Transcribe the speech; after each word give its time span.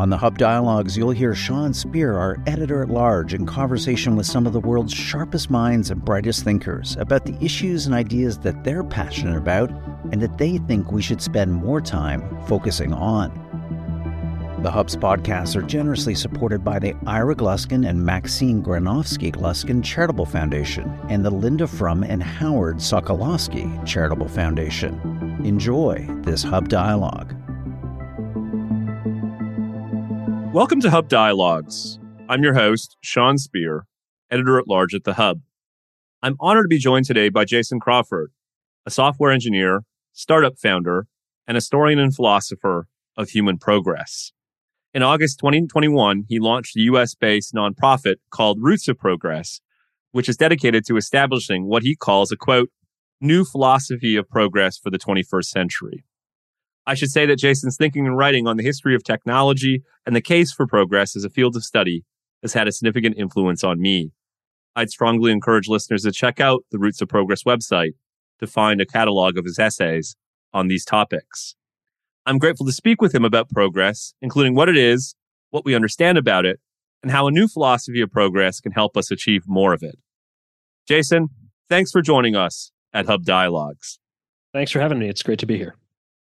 On 0.00 0.08
the 0.08 0.16
Hub 0.16 0.38
Dialogues, 0.38 0.96
you'll 0.96 1.10
hear 1.10 1.34
Sean 1.34 1.74
Speer, 1.74 2.16
our 2.16 2.38
editor 2.46 2.82
at 2.82 2.88
large, 2.88 3.34
in 3.34 3.44
conversation 3.44 4.16
with 4.16 4.24
some 4.24 4.46
of 4.46 4.54
the 4.54 4.60
world's 4.60 4.94
sharpest 4.94 5.50
minds 5.50 5.90
and 5.90 6.02
brightest 6.02 6.42
thinkers 6.42 6.96
about 6.98 7.26
the 7.26 7.36
issues 7.44 7.84
and 7.84 7.94
ideas 7.94 8.38
that 8.38 8.64
they're 8.64 8.82
passionate 8.82 9.36
about 9.36 9.70
and 10.10 10.22
that 10.22 10.38
they 10.38 10.56
think 10.56 10.90
we 10.90 11.02
should 11.02 11.20
spend 11.20 11.52
more 11.52 11.82
time 11.82 12.22
focusing 12.46 12.94
on. 12.94 13.28
The 14.62 14.70
Hub's 14.70 14.96
podcasts 14.96 15.54
are 15.54 15.60
generously 15.60 16.14
supported 16.14 16.64
by 16.64 16.78
the 16.78 16.94
Ira 17.06 17.36
Gluskin 17.36 17.86
and 17.86 18.02
Maxine 18.02 18.62
Granovsky 18.62 19.30
Gluskin 19.30 19.84
Charitable 19.84 20.24
Foundation 20.24 20.98
and 21.10 21.22
the 21.22 21.30
Linda 21.30 21.66
Frum 21.66 22.04
and 22.04 22.22
Howard 22.22 22.78
Sokolowski 22.78 23.84
Charitable 23.84 24.28
Foundation. 24.28 24.98
Enjoy 25.44 26.06
this 26.22 26.42
Hub 26.42 26.70
Dialogue. 26.70 27.34
Welcome 30.52 30.80
to 30.80 30.90
Hub 30.90 31.08
Dialogues. 31.08 32.00
I'm 32.28 32.42
your 32.42 32.54
host, 32.54 32.96
Sean 33.02 33.38
Speer, 33.38 33.86
editor 34.32 34.58
at 34.58 34.66
large 34.66 34.96
at 34.96 35.04
The 35.04 35.14
Hub. 35.14 35.42
I'm 36.24 36.34
honored 36.40 36.64
to 36.64 36.68
be 36.68 36.78
joined 36.78 37.06
today 37.06 37.28
by 37.28 37.44
Jason 37.44 37.78
Crawford, 37.78 38.32
a 38.84 38.90
software 38.90 39.30
engineer, 39.30 39.82
startup 40.12 40.58
founder, 40.58 41.06
and 41.46 41.54
historian 41.54 42.00
and 42.00 42.12
philosopher 42.12 42.88
of 43.16 43.28
human 43.28 43.58
progress. 43.58 44.32
In 44.92 45.04
August 45.04 45.38
2021, 45.38 46.24
he 46.28 46.40
launched 46.40 46.76
a 46.76 46.80
US 46.80 47.14
based 47.14 47.54
nonprofit 47.54 48.16
called 48.32 48.58
Roots 48.60 48.88
of 48.88 48.98
Progress, 48.98 49.60
which 50.10 50.28
is 50.28 50.36
dedicated 50.36 50.84
to 50.86 50.96
establishing 50.96 51.68
what 51.68 51.84
he 51.84 51.94
calls 51.94 52.32
a 52.32 52.36
quote, 52.36 52.70
new 53.20 53.44
philosophy 53.44 54.16
of 54.16 54.28
progress 54.28 54.76
for 54.76 54.90
the 54.90 54.98
21st 54.98 55.44
century. 55.44 56.04
I 56.90 56.94
should 56.94 57.12
say 57.12 57.24
that 57.26 57.38
Jason's 57.38 57.76
thinking 57.76 58.04
and 58.04 58.16
writing 58.16 58.48
on 58.48 58.56
the 58.56 58.64
history 58.64 58.96
of 58.96 59.04
technology 59.04 59.84
and 60.04 60.16
the 60.16 60.20
case 60.20 60.52
for 60.52 60.66
progress 60.66 61.14
as 61.14 61.22
a 61.22 61.30
field 61.30 61.54
of 61.54 61.62
study 61.62 62.02
has 62.42 62.52
had 62.52 62.66
a 62.66 62.72
significant 62.72 63.16
influence 63.16 63.62
on 63.62 63.80
me. 63.80 64.10
I'd 64.74 64.90
strongly 64.90 65.30
encourage 65.30 65.68
listeners 65.68 66.02
to 66.02 66.10
check 66.10 66.40
out 66.40 66.64
the 66.72 66.80
Roots 66.80 67.00
of 67.00 67.08
Progress 67.08 67.44
website 67.44 67.92
to 68.40 68.48
find 68.48 68.80
a 68.80 68.86
catalog 68.86 69.38
of 69.38 69.44
his 69.44 69.56
essays 69.56 70.16
on 70.52 70.66
these 70.66 70.84
topics. 70.84 71.54
I'm 72.26 72.38
grateful 72.38 72.66
to 72.66 72.72
speak 72.72 73.00
with 73.00 73.14
him 73.14 73.24
about 73.24 73.50
progress, 73.50 74.14
including 74.20 74.56
what 74.56 74.68
it 74.68 74.76
is, 74.76 75.14
what 75.50 75.64
we 75.64 75.76
understand 75.76 76.18
about 76.18 76.44
it, 76.44 76.58
and 77.04 77.12
how 77.12 77.28
a 77.28 77.30
new 77.30 77.46
philosophy 77.46 78.00
of 78.00 78.10
progress 78.10 78.58
can 78.58 78.72
help 78.72 78.96
us 78.96 79.12
achieve 79.12 79.44
more 79.46 79.72
of 79.72 79.84
it. 79.84 79.96
Jason, 80.88 81.28
thanks 81.68 81.92
for 81.92 82.02
joining 82.02 82.34
us 82.34 82.72
at 82.92 83.06
Hub 83.06 83.24
Dialogues. 83.24 84.00
Thanks 84.52 84.72
for 84.72 84.80
having 84.80 84.98
me. 84.98 85.08
It's 85.08 85.22
great 85.22 85.38
to 85.38 85.46
be 85.46 85.56
here. 85.56 85.76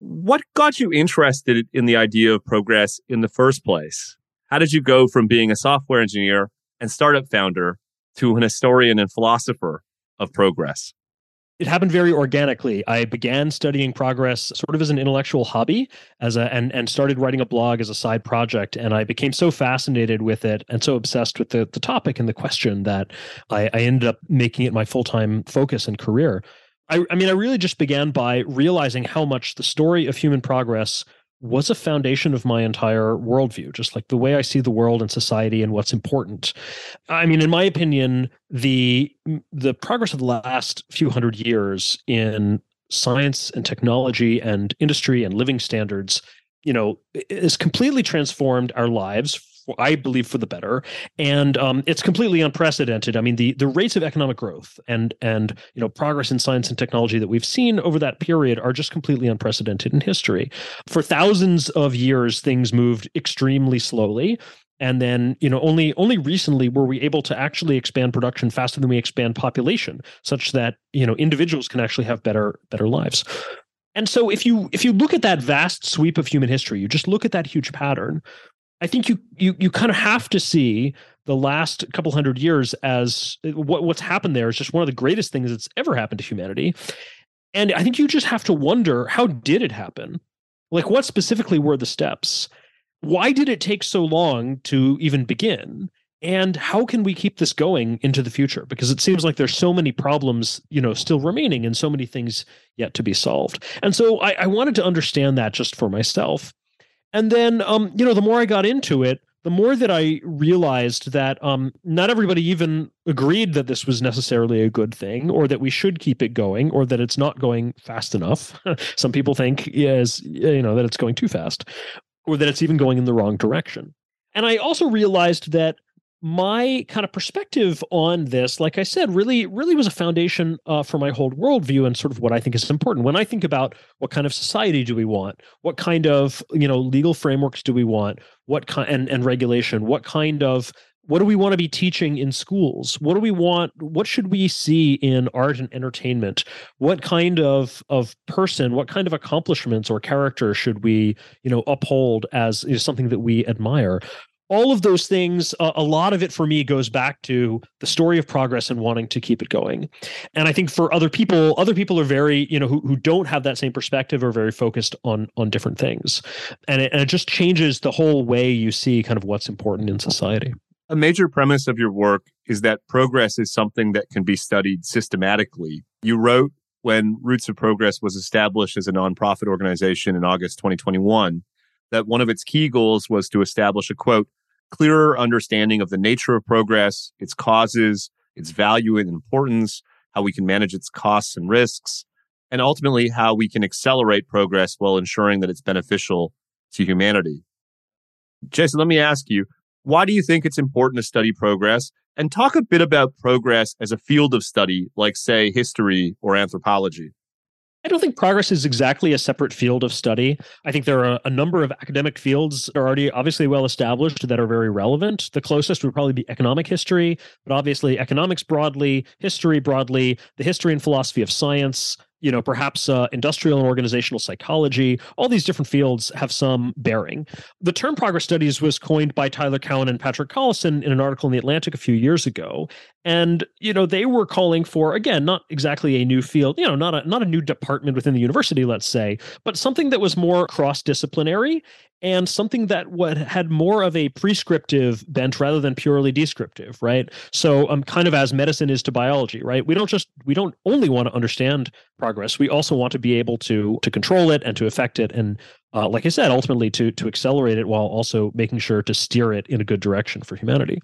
What 0.07 0.43
got 0.53 0.79
you 0.79 0.93
interested 0.93 1.67
in 1.73 1.85
the 1.85 1.95
idea 1.95 2.31
of 2.35 2.45
progress 2.45 2.99
in 3.09 3.21
the 3.21 3.27
first 3.27 3.65
place? 3.65 4.15
How 4.51 4.59
did 4.59 4.71
you 4.71 4.79
go 4.79 5.07
from 5.07 5.25
being 5.25 5.49
a 5.49 5.55
software 5.55 5.99
engineer 5.99 6.51
and 6.79 6.91
startup 6.91 7.27
founder 7.31 7.79
to 8.17 8.35
an 8.35 8.43
historian 8.43 8.99
and 8.99 9.11
philosopher 9.11 9.81
of 10.19 10.31
progress? 10.31 10.93
It 11.57 11.65
happened 11.65 11.91
very 11.91 12.11
organically. 12.11 12.85
I 12.85 13.05
began 13.05 13.49
studying 13.49 13.93
progress 13.93 14.51
sort 14.53 14.75
of 14.75 14.81
as 14.81 14.91
an 14.91 14.99
intellectual 14.99 15.43
hobby, 15.43 15.89
as 16.19 16.37
a 16.37 16.53
and 16.53 16.71
and 16.73 16.87
started 16.87 17.17
writing 17.17 17.41
a 17.41 17.45
blog 17.45 17.81
as 17.81 17.89
a 17.89 17.95
side 17.95 18.23
project. 18.23 18.75
And 18.75 18.93
I 18.93 19.05
became 19.05 19.33
so 19.33 19.49
fascinated 19.49 20.21
with 20.21 20.45
it 20.45 20.63
and 20.69 20.83
so 20.83 20.95
obsessed 20.95 21.39
with 21.39 21.49
the 21.49 21.67
the 21.71 21.79
topic 21.79 22.19
and 22.19 22.29
the 22.29 22.33
question 22.33 22.83
that 22.83 23.11
I, 23.49 23.71
I 23.73 23.79
ended 23.79 24.07
up 24.07 24.19
making 24.29 24.65
it 24.65 24.73
my 24.73 24.85
full 24.85 25.03
time 25.03 25.43
focus 25.45 25.87
and 25.87 25.97
career. 25.97 26.43
I, 26.89 27.03
I 27.09 27.15
mean, 27.15 27.29
I 27.29 27.33
really 27.33 27.57
just 27.57 27.77
began 27.77 28.11
by 28.11 28.39
realizing 28.47 29.03
how 29.03 29.25
much 29.25 29.55
the 29.55 29.63
story 29.63 30.05
of 30.07 30.17
human 30.17 30.41
progress 30.41 31.03
was 31.41 31.69
a 31.69 31.75
foundation 31.75 32.33
of 32.33 32.45
my 32.45 32.63
entire 32.63 33.15
worldview, 33.15 33.73
just 33.73 33.95
like 33.95 34.07
the 34.07 34.17
way 34.17 34.35
I 34.35 34.41
see 34.41 34.61
the 34.61 34.71
world 34.71 35.01
and 35.01 35.11
society 35.11 35.61
and 35.61 35.71
what's 35.71 35.93
important. 35.93 36.53
I 37.09 37.25
mean, 37.25 37.41
in 37.41 37.49
my 37.49 37.63
opinion, 37.63 38.29
the 38.49 39.11
the 39.51 39.73
progress 39.73 40.13
of 40.13 40.19
the 40.19 40.25
last 40.25 40.83
few 40.91 41.09
hundred 41.09 41.35
years 41.37 41.99
in 42.07 42.61
science 42.89 43.49
and 43.51 43.65
technology 43.65 44.39
and 44.39 44.73
industry 44.79 45.23
and 45.23 45.33
living 45.33 45.59
standards, 45.59 46.21
you 46.63 46.73
know, 46.73 46.99
has 47.29 47.57
completely 47.57 48.03
transformed 48.03 48.71
our 48.75 48.87
lives 48.87 49.54
I 49.77 49.95
believe, 49.95 50.27
for 50.27 50.37
the 50.37 50.47
better. 50.47 50.83
And 51.17 51.57
um, 51.57 51.83
it's 51.85 52.01
completely 52.01 52.41
unprecedented. 52.41 53.17
I 53.17 53.21
mean, 53.21 53.35
the 53.35 53.53
the 53.53 53.67
rates 53.67 53.95
of 53.95 54.03
economic 54.03 54.37
growth 54.37 54.79
and 54.87 55.13
and 55.21 55.57
you 55.73 55.81
know 55.81 55.89
progress 55.89 56.31
in 56.31 56.39
science 56.39 56.69
and 56.69 56.77
technology 56.77 57.19
that 57.19 57.27
we've 57.27 57.45
seen 57.45 57.79
over 57.79 57.99
that 57.99 58.19
period 58.19 58.59
are 58.59 58.73
just 58.73 58.91
completely 58.91 59.27
unprecedented 59.27 59.93
in 59.93 60.01
history. 60.01 60.51
For 60.87 61.01
thousands 61.01 61.69
of 61.69 61.95
years, 61.95 62.41
things 62.41 62.73
moved 62.73 63.09
extremely 63.15 63.79
slowly 63.79 64.39
and 64.79 65.01
then 65.01 65.35
you 65.39 65.49
know 65.49 65.59
only 65.61 65.93
only 65.95 66.17
recently 66.17 66.69
were 66.69 66.85
we 66.85 66.99
able 67.01 67.21
to 67.21 67.37
actually 67.37 67.77
expand 67.77 68.13
production 68.13 68.49
faster 68.49 68.79
than 68.79 68.89
we 68.89 68.97
expand 68.97 69.35
population 69.35 70.01
such 70.23 70.51
that 70.51 70.75
you 70.93 71.05
know 71.05 71.15
individuals 71.15 71.67
can 71.67 71.79
actually 71.79 72.05
have 72.05 72.21
better 72.23 72.59
better 72.69 72.87
lives 72.87 73.23
and 73.93 74.09
so 74.09 74.29
if 74.29 74.45
you 74.45 74.69
if 74.71 74.83
you 74.83 74.91
look 74.91 75.13
at 75.13 75.21
that 75.21 75.41
vast 75.41 75.85
sweep 75.85 76.17
of 76.17 76.27
human 76.27 76.49
history 76.49 76.79
you 76.79 76.87
just 76.87 77.07
look 77.07 77.25
at 77.25 77.31
that 77.31 77.47
huge 77.47 77.71
pattern 77.71 78.21
I 78.81 78.87
think 78.87 79.09
you 79.09 79.19
you 79.37 79.55
you 79.59 79.71
kind 79.71 79.89
of 79.89 79.95
have 79.95 80.29
to 80.29 80.39
see 80.39 80.93
the 81.25 81.35
last 81.35 81.85
couple 81.93 82.11
hundred 82.11 82.37
years 82.37 82.73
as 82.75 83.37
uh, 83.45 83.51
what 83.51 83.83
what's 83.83 84.01
happened 84.01 84.35
there 84.35 84.49
is 84.49 84.57
just 84.57 84.73
one 84.73 84.81
of 84.81 84.87
the 84.87 84.93
greatest 84.93 85.31
things 85.31 85.49
that's 85.49 85.69
ever 85.77 85.95
happened 85.95 86.19
to 86.19 86.25
humanity. 86.25 86.75
And 87.53 87.71
I 87.73 87.83
think 87.83 87.97
you 87.97 88.07
just 88.07 88.25
have 88.27 88.43
to 88.45 88.53
wonder 88.53 89.05
how 89.07 89.27
did 89.27 89.61
it 89.61 89.71
happen? 89.71 90.19
Like 90.71 90.89
what 90.89 91.05
specifically 91.05 91.59
were 91.59 91.77
the 91.77 91.85
steps? 91.85 92.49
Why 93.01 93.31
did 93.31 93.49
it 93.49 93.61
take 93.61 93.83
so 93.83 94.03
long 94.03 94.57
to 94.63 94.97
even 94.99 95.25
begin? 95.25 95.89
And 96.21 96.55
how 96.55 96.85
can 96.85 97.03
we 97.03 97.13
keep 97.13 97.37
this 97.37 97.53
going 97.53 97.99
into 98.01 98.23
the 98.23 98.31
future? 98.31 98.65
Because 98.65 98.89
it 98.89 98.99
seems 98.99 99.23
like 99.23 99.35
there's 99.35 99.55
so 99.55 99.71
many 99.71 99.91
problems, 99.91 100.59
you 100.69 100.81
know, 100.81 100.93
still 100.93 101.19
remaining 101.19 101.65
and 101.65 101.77
so 101.77 101.89
many 101.89 102.05
things 102.05 102.45
yet 102.77 102.93
to 102.95 103.03
be 103.03 103.13
solved. 103.13 103.63
And 103.83 103.95
so 103.95 104.19
I, 104.21 104.31
I 104.31 104.47
wanted 104.47 104.75
to 104.75 104.85
understand 104.85 105.37
that 105.37 105.53
just 105.53 105.75
for 105.75 105.89
myself. 105.89 106.51
And 107.15 107.31
then, 107.31 107.61
um, 107.61 107.93
you 107.95 108.03
know, 108.03 108.13
the 108.13 108.21
more 108.21 108.41
I 108.41 108.45
got 108.45 108.65
into 108.65 109.01
it, 109.01 109.21
the 109.45 109.49
more 109.49 109.73
that 109.77 109.89
I 109.89 110.19
realized 110.25 111.13
that 111.13 111.41
um, 111.41 111.71
not 111.85 112.09
everybody 112.09 112.45
even 112.45 112.91
agreed 113.05 113.53
that 113.53 113.67
this 113.67 113.87
was 113.87 114.01
necessarily 114.01 114.61
a 114.61 114.69
good 114.69 114.93
thing, 114.93 115.29
or 115.29 115.47
that 115.47 115.61
we 115.61 115.69
should 115.69 115.99
keep 115.99 116.21
it 116.21 116.33
going, 116.33 116.71
or 116.71 116.85
that 116.85 116.99
it's 116.99 117.17
not 117.17 117.39
going 117.39 117.73
fast 117.81 118.15
enough. 118.15 118.59
Some 118.97 119.13
people 119.13 119.33
think, 119.33 119.67
yes, 119.67 120.21
you 120.23 120.61
know, 120.61 120.75
that 120.75 120.83
it's 120.83 120.97
going 120.97 121.15
too 121.15 121.29
fast, 121.29 121.69
or 122.25 122.35
that 122.35 122.49
it's 122.49 122.61
even 122.61 122.75
going 122.75 122.97
in 122.97 123.05
the 123.05 123.13
wrong 123.13 123.37
direction. 123.37 123.93
And 124.33 124.45
I 124.45 124.57
also 124.57 124.89
realized 124.89 125.53
that 125.53 125.77
my 126.25 126.83
kind 126.87 127.03
of 127.03 127.11
perspective 127.11 127.83
on 127.91 128.25
this, 128.25 128.59
like 128.59 128.79
I 128.79 128.83
said, 128.83 129.13
really, 129.13 129.45
really 129.45 129.75
was 129.75 129.85
a 129.85 129.91
foundation 129.91 130.57
uh, 130.65 130.81
for 130.81 130.97
my 130.97 131.11
whole 131.11 131.29
worldview 131.29 131.85
and 131.85 131.95
sort 131.95 132.11
of 132.11 132.19
what 132.19 132.31
I 132.31 132.39
think 132.39 132.55
is 132.55 132.67
important. 132.67 133.05
When 133.05 133.15
I 133.15 133.23
think 133.23 133.43
about 133.43 133.75
what 133.99 134.09
kind 134.09 134.25
of 134.25 134.33
society 134.33 134.83
do 134.83 134.95
we 134.95 135.05
want, 135.05 135.39
what 135.61 135.77
kind 135.77 136.07
of 136.07 136.41
you 136.51 136.67
know 136.67 136.79
legal 136.79 137.13
frameworks 137.13 137.61
do 137.61 137.75
we 137.75 137.83
want, 137.83 138.17
what 138.47 138.65
kind 138.65 138.89
and, 138.89 139.07
and 139.07 139.23
regulation, 139.23 139.85
what 139.85 140.03
kind 140.03 140.41
of 140.41 140.71
what 141.07 141.19
do 141.19 141.25
we 141.25 141.35
want 141.35 141.53
to 141.53 141.57
be 141.57 141.67
teaching 141.67 142.17
in 142.17 142.31
schools? 142.31 142.99
What 142.99 143.13
do 143.13 143.19
we 143.19 143.29
want 143.29 143.71
what 143.79 144.07
should 144.07 144.31
we 144.31 144.47
see 144.47 144.95
in 144.95 145.29
art 145.35 145.59
and 145.59 145.71
entertainment? 145.71 146.43
What 146.79 147.03
kind 147.03 147.39
of 147.39 147.83
of 147.89 148.15
person 148.25 148.73
what 148.73 148.87
kind 148.87 149.05
of 149.05 149.13
accomplishments 149.13 149.91
or 149.91 149.99
character 149.99 150.55
should 150.55 150.83
we 150.83 151.15
you 151.43 151.51
know 151.51 151.61
uphold 151.67 152.25
as 152.31 152.63
is 152.63 152.81
something 152.81 153.09
that 153.09 153.19
we 153.19 153.45
admire 153.45 153.99
all 154.49 154.71
of 154.71 154.81
those 154.81 155.07
things 155.07 155.55
uh, 155.59 155.71
a 155.75 155.83
lot 155.83 156.13
of 156.13 156.21
it 156.21 156.31
for 156.31 156.45
me 156.45 156.63
goes 156.63 156.89
back 156.89 157.21
to 157.23 157.61
the 157.79 157.87
story 157.87 158.17
of 158.17 158.27
progress 158.27 158.69
and 158.69 158.79
wanting 158.79 159.07
to 159.07 159.19
keep 159.19 159.41
it 159.41 159.49
going. 159.49 159.89
And 160.33 160.47
i 160.47 160.53
think 160.53 160.69
for 160.69 160.93
other 160.93 161.09
people 161.09 161.55
other 161.57 161.73
people 161.73 161.99
are 161.99 162.05
very 162.05 162.47
you 162.49 162.59
know 162.59 162.67
who, 162.67 162.81
who 162.81 162.95
don't 162.95 163.25
have 163.25 163.43
that 163.43 163.57
same 163.57 163.73
perspective 163.73 164.23
are 164.23 164.31
very 164.31 164.51
focused 164.51 164.95
on 165.03 165.29
on 165.37 165.49
different 165.49 165.77
things. 165.77 166.21
And 166.67 166.81
it, 166.81 166.91
and 166.91 167.01
it 167.01 167.07
just 167.07 167.27
changes 167.27 167.79
the 167.79 167.91
whole 167.91 168.25
way 168.25 168.49
you 168.49 168.71
see 168.71 169.03
kind 169.03 169.17
of 169.17 169.23
what's 169.23 169.49
important 169.49 169.89
in 169.89 169.99
society. 169.99 170.53
A 170.89 170.95
major 170.95 171.27
premise 171.27 171.67
of 171.67 171.79
your 171.79 171.91
work 171.91 172.27
is 172.47 172.61
that 172.61 172.79
progress 172.87 173.39
is 173.39 173.51
something 173.51 173.93
that 173.93 174.09
can 174.11 174.23
be 174.23 174.35
studied 174.35 174.85
systematically. 174.85 175.83
You 176.03 176.17
wrote 176.17 176.51
when 176.83 177.17
roots 177.23 177.49
of 177.49 177.55
progress 177.55 178.03
was 178.03 178.15
established 178.15 178.77
as 178.77 178.87
a 178.87 178.91
nonprofit 178.91 179.47
organization 179.47 180.15
in 180.15 180.23
august 180.23 180.59
2021 180.59 181.43
that 181.91 182.07
one 182.07 182.21
of 182.21 182.29
its 182.29 182.43
key 182.43 182.69
goals 182.69 183.09
was 183.09 183.29
to 183.29 183.41
establish 183.41 183.89
a 183.89 183.95
quote, 183.95 184.27
clearer 184.77 185.17
understanding 185.17 185.81
of 185.81 185.89
the 185.89 185.97
nature 185.97 186.35
of 186.35 186.45
progress, 186.45 187.11
its 187.19 187.33
causes, 187.33 188.09
its 188.35 188.51
value 188.51 188.97
and 188.97 189.09
importance, 189.09 189.81
how 190.13 190.21
we 190.21 190.33
can 190.33 190.45
manage 190.45 190.73
its 190.73 190.89
costs 190.89 191.37
and 191.37 191.49
risks, 191.49 192.05
and 192.51 192.61
ultimately 192.61 193.09
how 193.09 193.33
we 193.33 193.49
can 193.49 193.63
accelerate 193.63 194.27
progress 194.27 194.75
while 194.77 194.97
ensuring 194.97 195.39
that 195.39 195.49
it's 195.49 195.61
beneficial 195.61 196.33
to 196.73 196.85
humanity. 196.85 197.43
Jason, 198.49 198.77
let 198.77 198.87
me 198.87 198.99
ask 198.99 199.29
you, 199.29 199.45
why 199.83 200.05
do 200.05 200.13
you 200.13 200.21
think 200.21 200.45
it's 200.45 200.57
important 200.57 200.97
to 200.97 201.03
study 201.03 201.31
progress? 201.31 201.91
And 202.17 202.31
talk 202.31 202.55
a 202.55 202.61
bit 202.61 202.81
about 202.81 203.17
progress 203.17 203.75
as 203.81 203.91
a 203.91 203.97
field 203.97 204.33
of 204.33 204.43
study, 204.43 204.87
like, 204.95 205.17
say, 205.17 205.51
history 205.51 206.15
or 206.21 206.35
anthropology. 206.35 207.11
I 207.85 207.87
don't 207.87 207.99
think 207.99 208.17
progress 208.17 208.51
is 208.51 208.65
exactly 208.65 209.13
a 209.13 209.19
separate 209.19 209.53
field 209.53 209.83
of 209.83 209.93
study. 209.93 210.39
I 210.65 210.71
think 210.71 210.85
there 210.85 211.05
are 211.05 211.19
a 211.23 211.29
number 211.29 211.61
of 211.61 211.71
academic 211.71 212.17
fields 212.17 212.65
that 212.65 212.77
are 212.77 212.87
already 212.87 213.11
obviously 213.11 213.45
well 213.45 213.63
established 213.63 214.27
that 214.27 214.39
are 214.39 214.47
very 214.47 214.71
relevant. 214.71 215.29
The 215.33 215.41
closest 215.41 215.83
would 215.83 215.93
probably 215.93 216.13
be 216.13 216.27
economic 216.27 216.65
history, 216.65 217.19
but 217.45 217.53
obviously 217.53 217.99
economics 217.99 218.41
broadly, 218.41 219.05
history 219.19 219.59
broadly, 219.59 220.17
the 220.37 220.43
history 220.43 220.73
and 220.73 220.81
philosophy 220.81 221.21
of 221.21 221.31
science, 221.31 221.95
you 222.21 222.31
know, 222.31 222.41
perhaps 222.41 222.89
uh, 222.89 223.05
industrial 223.11 223.59
and 223.59 223.67
organizational 223.67 224.17
psychology, 224.17 224.99
all 225.15 225.29
these 225.29 225.43
different 225.43 225.67
fields 225.67 226.11
have 226.15 226.31
some 226.31 226.73
bearing. 226.77 227.27
The 227.61 227.71
term 227.71 227.93
progress 227.93 228.23
studies 228.23 228.61
was 228.61 228.79
coined 228.79 229.13
by 229.13 229.29
Tyler 229.29 229.59
Cowen 229.59 229.89
and 229.89 229.99
Patrick 229.99 230.29
Collison 230.29 230.81
in 230.81 230.91
an 230.91 230.99
article 230.99 231.27
in 231.27 231.33
The 231.33 231.37
Atlantic 231.37 231.75
a 231.75 231.77
few 231.77 231.93
years 231.93 232.25
ago. 232.25 232.67
And, 233.05 233.45
you 233.59 233.71
know, 233.71 233.85
they 233.85 234.05
were 234.05 234.25
calling 234.25 234.63
for, 234.63 234.95
again, 234.95 235.25
not 235.25 235.43
exactly 235.51 236.01
a 236.01 236.05
new 236.05 236.23
field, 236.23 236.57
you 236.57 236.67
know, 236.67 236.75
not 236.75 236.95
a 236.95 237.07
not 237.07 237.21
a 237.21 237.25
new 237.25 237.41
department 237.41 237.95
within 237.95 238.15
the 238.15 238.19
university, 238.19 238.65
let's 238.65 238.87
say, 238.87 239.19
but 239.43 239.57
something 239.57 239.91
that 239.91 240.01
was 240.01 240.17
more 240.17 240.47
cross-disciplinary 240.47 241.63
and 242.01 242.27
something 242.27 242.67
that 242.67 242.91
would 242.91 243.17
had 243.17 243.49
more 243.49 243.81
of 243.81 243.95
a 243.95 244.09
prescriptive 244.09 245.05
bent 245.07 245.39
rather 245.39 245.59
than 245.59 245.75
purely 245.75 246.11
descriptive 246.11 246.81
right? 246.81 247.09
So 247.31 247.69
um 247.69 247.83
kind 247.83 248.07
of 248.07 248.13
as 248.13 248.33
medicine 248.33 248.69
is 248.69 248.83
to 248.83 248.91
biology 248.91 249.41
right? 249.43 249.65
We 249.65 249.75
don't 249.75 249.89
just 249.89 250.07
we 250.25 250.33
don't 250.33 250.55
only 250.65 250.89
want 250.89 251.07
to 251.07 251.13
understand 251.13 251.71
progress 251.97 252.37
we 252.39 252.49
also 252.49 252.75
want 252.75 252.91
to 252.91 252.99
be 252.99 253.13
able 253.13 253.37
to 253.39 253.79
to 253.81 253.91
control 253.91 254.31
it 254.31 254.41
and 254.45 254.57
to 254.57 254.65
affect 254.65 254.99
it 254.99 255.11
and 255.13 255.39
uh, 255.75 255.89
like 255.89 256.05
I 256.05 256.09
said, 256.09 256.31
ultimately 256.31 256.69
to 256.71 256.89
to 256.91 257.07
accelerate 257.07 257.57
it 257.57 257.67
while 257.67 257.83
also 257.83 258.31
making 258.33 258.59
sure 258.59 258.81
to 258.81 258.93
steer 258.93 259.33
it 259.33 259.45
in 259.47 259.59
a 259.59 259.63
good 259.65 259.81
direction 259.81 260.21
for 260.21 260.37
humanity. 260.37 260.79